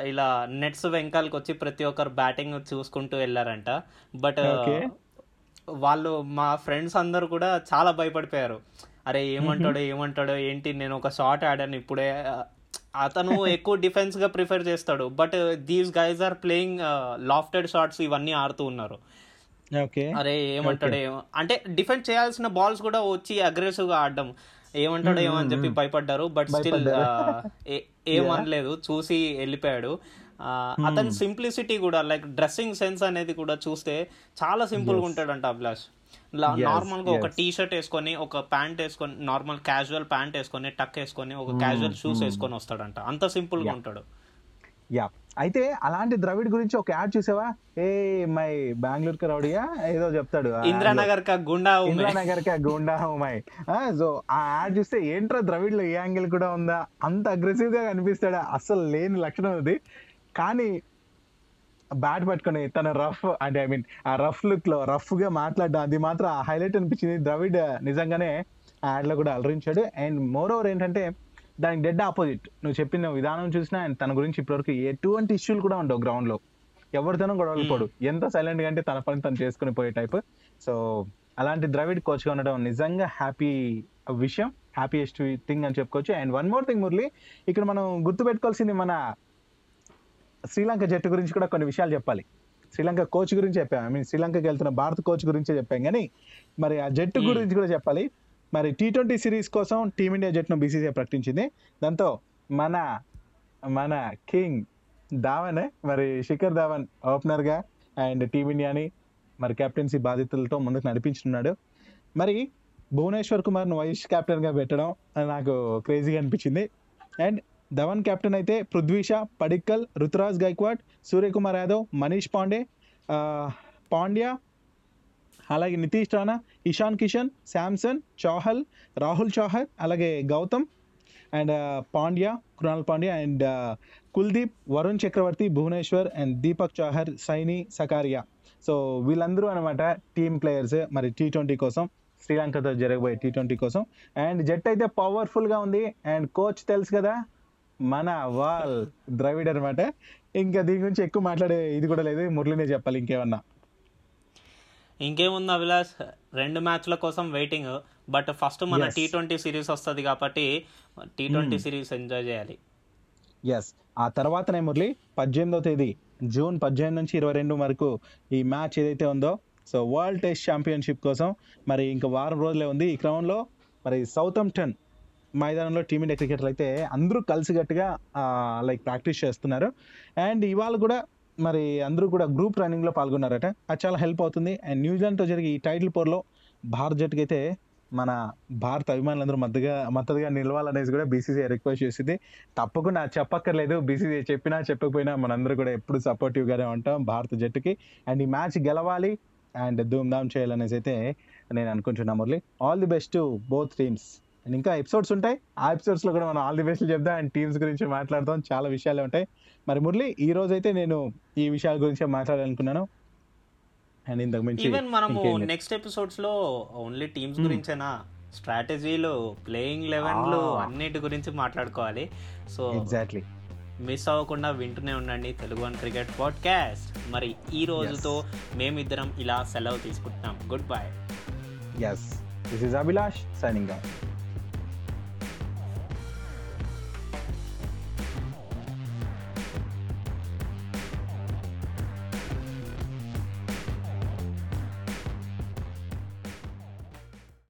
ఇలా 0.06 0.46
నెట్స్ 0.50 0.86
వెంకాలకి 0.86 1.36
వచ్చి 1.36 1.54
ప్రతి 1.54 1.84
ఒక్కరు 1.84 2.08
బ్యాటింగ్ 2.08 2.60
చూసుకుంటూ 2.74 3.16
వెళ్ళారంట. 3.16 3.82
బట్. 4.16 4.38
వాళ్ళు 5.68 6.22
మా 6.22 6.56
ఫ్రెండ్స్ 6.56 6.96
అందరు 6.96 7.26
కూడా 7.26 7.60
చాలా 7.74 7.90
భయపడిపోయారు. 7.90 8.60
అరే 9.06 9.26
ఏమంటాడో 9.26 9.80
ఏమంటాడో 9.80 10.36
ఏంటి 10.36 10.72
నేను 10.72 10.96
ఒక 10.96 11.08
షాట్ 11.08 11.44
ఆడాను 11.44 11.76
ఇప్పుడే 11.76 12.24
అతను 12.96 13.46
ఎక్కువ 13.46 13.74
డిఫెన్స్గా 13.74 14.26
ప్రిఫర్ 14.26 14.68
చేస్తాడు. 14.68 15.08
But 15.08 15.32
these 15.54 15.98
guys 15.98 16.22
are 16.22 16.34
playing 16.34 16.78
lofted 17.26 17.70
shots 17.70 18.00
ఇవన్నీ 18.00 18.32
ఆడుతూ 18.32 18.64
ఉన్నారు. 18.64 18.98
ఓకే. 19.82 20.12
అరే 20.12 20.40
ఏమంటాడో 20.40 20.96
ఏమో. 20.96 21.22
అంటే 21.36 21.62
డిఫెండ్ 21.68 22.10
చేయాల్సిన 22.10 22.46
బాల్స్ 22.46 22.82
కూడా 22.82 23.00
వచ్చి 23.00 23.40
అగ్రెసివ్గా 23.40 23.96
ఆడడం. 23.96 24.34
ఏమంటాడో 24.76 25.20
ఏమో 25.20 25.36
అని 25.36 25.52
చెప్పి 25.52 25.68
భయపడ్డారు. 25.68 26.24
బట్ 26.24 26.48
స్టిల్ 26.48 26.88
ఏమనలేదు 28.08 28.82
చూసి 28.90 29.36
వెళ్ళిపోయాడు. 29.38 29.98
ఆ, 30.42 30.76
అతని 30.86 31.12
సింప్లిసిటీ 31.12 31.78
కూడా 31.78 32.02
లైక్ 32.02 32.26
డ్రెస్సింగ్ 32.26 32.74
సెన్స్ 32.74 33.02
అనేది 33.02 33.34
కూడా 33.34 33.58
చూస్తే 33.68 34.10
చాలా 34.44 34.66
సింపుల్గా 34.66 35.02
ఉంటాడంట 35.04 35.46
అభిలాష్. 35.46 35.80
నార్మల్గా 36.34 37.12
ఒక 37.12 37.26
టీ 37.26 37.52
షర్ట్ 37.52 37.74
వేసుకొని 37.74 38.16
ఒక 38.16 38.38
ప్యాంట్ 38.38 38.80
వేసుకొని 38.80 39.14
నార్మల్ 39.24 39.58
క్యాజువల్ 39.58 40.04
ప్యాంట్ 40.04 40.36
వేసుకొని 40.36 40.70
టక్ 40.70 40.98
వేసుకొని 40.98 41.34
ఒక 41.34 41.58
క్యాజువల్ 41.58 41.94
షూస్ 41.94 42.22
వేసుకొని 42.22 42.54
వస్తాడంట. 42.54 42.98
అంత 42.98 43.26
సింపుల్గా 43.26 43.72
ఉంటాడు. 43.72 44.02
యా 44.92 45.08
అయితే 45.38 45.74
అలాంటి 45.82 46.16
ద్రవిడ్ 46.16 46.48
గురించి 46.48 46.76
ఒక 46.76 46.90
యాడ్ 46.90 47.16
చూసావా? 47.16 47.54
ఏ 47.78 48.24
మై 48.24 48.72
బెంగళూరుకి 48.72 49.26
రౌడియా? 49.26 49.68
ఏదో 49.86 50.06
చెప్తాడు. 50.08 50.48
ఇంద్రానగర్ 50.66 51.22
కా 51.24 51.34
గుండా. 51.34 51.78
ఇంద్రానగర్ 51.78 52.42
కా 52.48 52.54
గుండా 52.68 52.96
మై 53.06 53.42
సో 53.98 54.22
ఆ 54.30 54.60
యాడ్ 54.60 54.78
చూస్తే 54.78 55.06
ఏంట్రా 55.06 55.40
ద్రవిడ్లో 55.40 55.82
ఏ 55.82 55.92
యాంగిల్ 55.92 56.30
కూడా 56.30 56.50
ఉందా? 56.50 56.86
అంత 57.04 57.28
అగ్రెసివ్గా 57.28 57.82
కనిపిస్తాడా? 57.90 58.46
అసలు 58.52 58.84
లేని 58.84 59.20
లక్షణం 59.20 59.56
అది. 59.56 59.80
కానీ 60.36 60.82
బ్యాట్ 61.94 62.28
పట్టుకొని 62.28 62.68
తన 62.68 62.92
రఫ్ 62.92 63.26
అంటే 63.42 63.60
ఐ 63.60 63.66
మీన్ 63.66 63.84
ఆ 64.06 64.16
రఫ్ 64.16 64.46
లుక్లో 64.46 64.84
రఫ్గా 64.84 65.28
మాట్లాడడం 65.28 65.80
అది 65.80 65.98
మాత్రం 65.98 66.28
హైలైట్ 66.28 66.76
అనిపించింది. 66.76 67.24
ద్రవిడ్ 67.24 67.84
నిజంగానే 67.84 68.44
ఆ 68.84 68.94
యాడ్లో 68.94 69.16
కూడా 69.16 69.34
అలరించాడు. 69.34 69.84
అండ్ 69.96 70.20
మోర్ 70.20 70.52
ఓవర్ 70.52 70.66
ఏంటంటే 70.66 71.10
దానికి 71.60 71.82
డెడ్ 71.82 72.02
ఆపోజిట్ 72.02 72.48
నువ్వు 72.64 72.80
చెప్పిన 72.80 73.08
విధానం 73.08 73.48
చూసినా 73.48 73.80
అండ్ 73.80 73.98
తన 73.98 74.16
గురించి 74.16 74.34
ఇప్పటివరకు 74.38 74.70
ఎటువంటి 74.70 75.34
ఇష్యూలు 75.34 75.60
కూడా 75.60 75.76
ఉండవు 75.76 76.00
గ్రౌండ్లో. 76.00 76.40
ఎవరితోనూ 76.94 77.34
గొడవలు 77.34 77.68
పోడు. 77.70 77.88
ఎంత 78.02 78.26
సైలెంట్గా 78.26 78.68
అంటే 78.68 78.82
తన 78.82 78.98
పని 78.98 79.20
తను 79.20 79.42
చేసుకుని 79.42 79.72
పోయే 79.72 79.90
టైప్ 79.90 80.16
సో 80.60 81.06
అలాంటి 81.38 81.66
ద్రవిడ్ 81.66 82.00
కోచ్గా 82.00 82.30
ఉండడం 82.30 82.64
నిజంగా 82.64 83.06
హ్యాపీ 83.06 83.84
విషయం 84.10 84.52
హ్యాపీయెస్ట్ 84.76 85.36
థింగ్ 85.48 85.64
అని 85.64 85.74
చెప్పుకోవచ్చు. 85.78 86.20
And 86.20 86.32
one 86.32 86.50
more 86.50 86.64
thing 86.64 86.82
Murali. 86.82 87.10
ఇక్కడ 87.48 87.64
మనం 87.64 88.06
గుర్తుపెట్టుకోవాల్సింది 88.06 88.72
మన 88.72 89.14
శ్రీలంక 90.46 90.84
జట్టు 90.84 91.08
గురించి 91.08 91.32
కూడా 91.32 91.46
కొన్ని 91.46 91.66
విషయాలు 91.66 91.94
చెప్పాలి. 91.94 92.24
శ్రీలంక 92.74 93.02
కోచ్ 93.02 93.34
గురించి 93.34 93.60
చెప్పాం. 93.60 93.86
ఐ 93.86 93.88
మీన్ 93.88 94.04
శ్రీలంకకి 94.04 94.46
వెళ్తున్న 94.46 94.68
భారత 94.68 95.00
కోచ్ 95.00 95.26
గురించే 95.26 95.56
చెప్పాం. 95.56 95.82
కానీ 95.82 96.10
మరి 96.58 96.80
ఆ 96.80 96.88
జట్టు 96.88 97.20
Hmm. 97.20 97.28
గురించి 97.28 97.54
కూడా 97.54 97.66
చెప్పాలి. 97.66 98.10
మరి 98.54 98.70
టీ 98.70 98.90
ట్వంటీ 98.90 99.18
సిరీస్ 99.18 99.48
కోసం 99.48 99.92
టీమిండియా 99.98 100.32
జట్టును 100.32 100.60
బీసీసీఐ 100.60 100.90
ప్రకటించింది. 100.90 101.50
దాంతో 101.82 102.18
మన 102.50 103.00
మన 103.68 104.10
కింగ్ 104.28 104.64
ధావన్ 105.20 105.86
మరి 105.86 106.22
శిఖర్ 106.22 106.54
ధావన్ 106.54 106.86
ఓపెనర్గా 107.14 107.62
అండ్ 107.98 108.30
టీమిండియాని 108.30 108.92
మరి 109.40 109.54
కెప్టెన్సీ 109.54 109.98
బాధ్యతలతో 109.98 110.58
ముందుకు 110.58 110.88
నడిపించున్నాడు 110.88 111.56
మరి 112.16 112.48
భువనేశ్వర్ 112.92 113.42
కుమార్ను 113.42 113.76
వైస్ 113.76 114.06
కెప్టెన్గా 114.06 114.52
పెట్టడం 114.52 114.94
నాకు 115.28 115.80
క్రేజీగా 115.80 116.18
అనిపించింది. 116.18 116.70
అండ్ 117.24 117.40
ధవన్ 117.70 118.02
కెప్టెన్ 118.06 118.36
అయితే 118.38 118.54
పృథ్వీష 118.72 119.12
పడిక్కల్ 119.42 119.82
రుతురాజ్ 120.02 120.38
గైక్వాడ్ 120.44 120.80
సూర్యకుమార్ 121.10 121.58
యాదవ్ 121.60 121.82
మనీష్ 122.02 122.30
పాండే 122.34 122.60
పాండ్యా 123.92 124.30
అలాగే 125.54 125.76
నితీష్ 125.76 126.12
రాణా 126.14 126.34
ఇషాన్ 126.70 126.98
కిషన్ 127.00 127.30
శాంసన్ 127.52 128.00
చౌహల్ 128.24 128.60
రాహుల్ 128.98 129.32
చౌహర్ 129.38 129.68
అలాగే 129.80 130.10
Gautam 130.32 130.66
and 131.38 131.52
Pandya 131.94 132.32
Krunal 132.58 132.84
Pandya 132.88 133.14
and 133.22 133.44
Kuldeep 134.14 134.54
Varun 134.74 135.00
Chakravarthy 135.04 135.46
Bhuvneshwar 135.56 136.08
and 136.20 136.34
Deepak 136.44 136.74
Chahar 136.80 137.10
Saini 137.26 137.58
Sakariya. 137.78 138.20
So 138.64 138.74
వీళ్ళందరూ 139.06 139.46
అనమాట 139.48 139.82
టీమ్ 140.16 140.36
ప్లేయర్స్ 140.42 140.78
మరి 140.96 141.10
టీ 141.18 141.26
ట్వంటీ 141.34 141.56
కోసం 141.56 141.84
శ్రీలంకతో 142.22 142.70
జరగబోయే 142.80 143.16
టీ 143.22 143.28
ట్వంటీ 143.36 143.56
కోసం. 143.56 143.82
అండ్ 144.24 144.40
జట్ 144.48 144.66
అయితే 144.72 144.86
పవర్ఫుల్గా 145.00 145.58
ఉంది 145.66 145.84
అండ్ 146.14 146.26
కోచ్ 146.38 146.62
తెలుసు 146.72 146.92
కదా 146.98 147.14
మన 147.80 148.10
వాల్ 148.38 148.86
ద్రవిడ్ 149.16 149.48
అనమాట 149.48 149.80
ఇంకా 150.36 150.60
దీని 150.60 150.78
గురించి 150.78 151.02
ఎక్కువ 151.04 151.22
మాట్లాడే 151.22 151.76
ఇది 151.76 151.86
కూడా 151.86 152.02
లేదు. 152.02 152.28
మురళినే 152.28 152.64
చెప్పాలి 152.64 152.98
ఇంకేమన్నా. 152.98 153.40
ఇంకేముంది 155.00 155.52
అభిలాష్? 155.52 155.92
రెండు 156.34 156.60
మ్యాచ్ల 156.60 156.94
కోసం 156.94 157.30
వెయిటింగ్ 157.32 157.80
బట్ 158.10 158.30
ఫస్ట్ 158.32 158.64
మన. 158.64 158.88
టీ 158.88 159.06
ట్వంటీ 159.06 159.38
సిరీస్ 159.38 159.70
వస్తుంది 159.70 160.02
కాబట్టి 160.02 160.64
టీ 161.18 161.28
ట్వంటీ 161.28 161.58
సిరీస్ 161.58 161.92
ఎంజాయ్ 161.92 162.24
చేయాలి. 162.24 162.58
ఎస్ 163.44 163.74
ఆ 163.98 164.08
తర్వాతనే 164.08 164.60
మురళి 164.60 164.96
పద్దెనిమిదో 165.18 165.60
తేదీ 165.60 165.96
జూన్ 166.22 166.60
పద్దెనిమిది 166.62 166.96
నుంచి 166.96 167.16
ఇరవై 167.18 167.32
రెండు 167.32 167.54
వరకు 167.54 168.00
ఈ 168.32 168.42
మ్యాచ్ 168.42 168.78
ఏదైతే 168.78 169.06
ఉందో 169.06 169.38
సో 169.66 169.84
వరల్డ్ 169.84 170.22
టెస్ట్ 170.22 170.50
ఛాంపియన్షిప్ 170.50 171.00
కోసం 171.00 171.34
మరి 171.68 171.84
ఇంకా 171.86 172.08
వారం 172.08 172.40
రోజులే 172.40 172.66
ఉంది 172.66 172.86
ఈ 172.92 172.96
క్రమంలో. 172.96 173.46
మరి 173.86 174.06
సౌతంప్టన్ 174.06 174.72
మైదానంలో 175.36 175.82
టీమిండియా 175.82 176.16
క్రికెటర్లు 176.16 176.46
అయితే 176.46 176.88
అందరూ 176.92 177.20
కలిసికట్టుగా 177.20 177.98
లైక్ 178.60 178.84
ప్రాక్టీస్ 178.84 179.24
చేస్తున్నారు. 179.24 179.72
అండ్ 180.18 180.44
ఇవాళ 180.44 180.76
కూడా 180.76 181.04
మరి 181.40 181.80
అందరూ 181.80 182.08
కూడా 182.08 182.24
గ్రూప్ 182.24 182.60
రన్నింగ్లో 182.60 182.92
పాల్గొన్నారట. 182.92 183.46
అది 183.46 183.86
చాలా 183.86 183.98
హెల్ప్ 183.98 184.22
అవుతుంది. 184.22 184.60
అండ్ 184.64 184.80
న్యూజిలాండ్తో 184.82 185.26
జరిగే 185.26 185.48
ఈ 185.48 185.58
టైటిల్ 185.58 185.90
పోర్లో 185.96 186.24
భారత్ 186.64 186.98
జట్టుకి 186.98 187.22
అయితే 187.22 187.56
మన 187.92 188.30
భారత 188.52 188.90
అభిమానులందరూ 188.90 189.36
మద్దతుగా 189.36 189.88
మద్దతుగా 189.92 190.28
నిలవాలనేసి 190.28 190.90
కూడా 190.90 191.04
బీసీసీఐ 191.04 191.46
రిక్వెస్ట్ 191.46 191.84
చేసింది. 191.84 192.20
తప్పకుండా 192.58 193.08
చెప్పక్కర్లేదు. 193.18 193.80
బీసీసీఐ 193.80 194.22
చెప్పినా 194.30 194.60
చెప్పకపోయినా 194.60 195.16
మనందరూ 195.16 195.56
కూడా 195.56 195.70
ఎప్పుడు 195.70 195.98
సపోర్టివ్గానే 195.98 196.64
ఉంటాం 196.64 197.04
భారత 197.04 197.34
జట్టుకి. 197.34 197.78
అండ్ 198.08 198.22
ఈ 198.22 198.26
మ్యాచ్ 198.26 198.58
గెలవాలి 198.66 199.18
అండ్ 199.56 199.82
ధూమ్ధామ్ 199.90 200.30
చేయాలనేసి 200.36 200.74
అయితే 200.74 201.16
నేను 201.52 201.70
అనుకుంటున్నా 201.70 202.12
Murali. 202.12 202.42
All 202.62 202.80
the 202.80 202.86
best 202.86 203.18
both 203.50 203.70
teams 203.78 204.08
and 204.46 204.56
ఇంకా 204.56 204.74
ఎపిసోడ్స్ 204.74 205.12
ఉంటాయి. 205.12 205.38
ఆ 205.58 205.72
ఎపిసోడ్స్లో 205.72 206.12
కూడా 206.12 206.26
మనం 206.26 206.42
ఆల్ 206.42 206.56
ది 206.56 206.62
బెస్ట్ 206.62 206.84
చెప్దాం 206.84 207.16
అండ్ 207.16 207.32
టీమ్స్ 207.32 207.58
గురించి 207.58 207.86
మాట్లాడదాం. 207.86 208.42
చాలా 208.52 208.68
విషయాలు 208.68 209.02
ఉంటాయి. 209.02 209.28
మరి 209.68 209.80
మురళి 209.80 210.16
ఈ 210.18 210.32
రోజు 210.32 210.52
అయితే 210.52 210.72
నేను 210.72 211.12
ఈ 211.38 211.48
విషయాల 211.48 211.76
గురించి 211.76 212.06
మాట్లాడాలనుకున్నాను. 212.06 212.88
అండ్ 214.08 214.22
ఇంతకు 214.22 214.42
మించి 214.42 214.68
ఈవెన్ 214.68 214.88
మనము. 214.88 215.36
నెక్స్ట్ 215.36 215.74
ఎపిసోడ్స్లో 215.74 216.66
ఓన్లీ 216.74 217.06
టీమ్స్ 217.06 217.38
Hmm. 217.38 217.48
గురించేనా? 217.48 218.00
స్ట్రాటజీలు 218.34 219.36
ప్లేయింగ్ 219.46 219.84
లెవెన్లు. 219.84 220.56
అన్నిటి 220.56 220.98
గురించి 220.98 221.32
మాట్లాడుకోవాలి. 221.32 222.10
సో 222.48 222.72
ఎగ్జాక్ట్లీ 222.76 223.22
మిస్ 223.80 224.08
అవ్వకుండా 224.08 224.50
వింటూనే 224.50 224.92
ఉండండి 224.92 225.32
తెలుగు 225.32 225.64
వన్ 225.64 225.74
క్రికెట్ 225.74 226.08
పాడ్కాస్ట్ 226.20 226.98
మరి 227.10 227.34
ఈ 227.54 227.64
రోజుతో 227.64 228.24
మేమిద్దరం 228.56 229.20
ఇలా 229.20 229.42
సెలవు 229.42 229.78
తీసుకుంటున్నాం. 229.78 230.50
Good 230.50 230.66
bye 230.66 230.86
yes 231.84 232.22
this 232.50 232.64
is 232.64 232.74
Abhilash 232.74 233.40
signing 233.40 233.70
out 233.70 234.09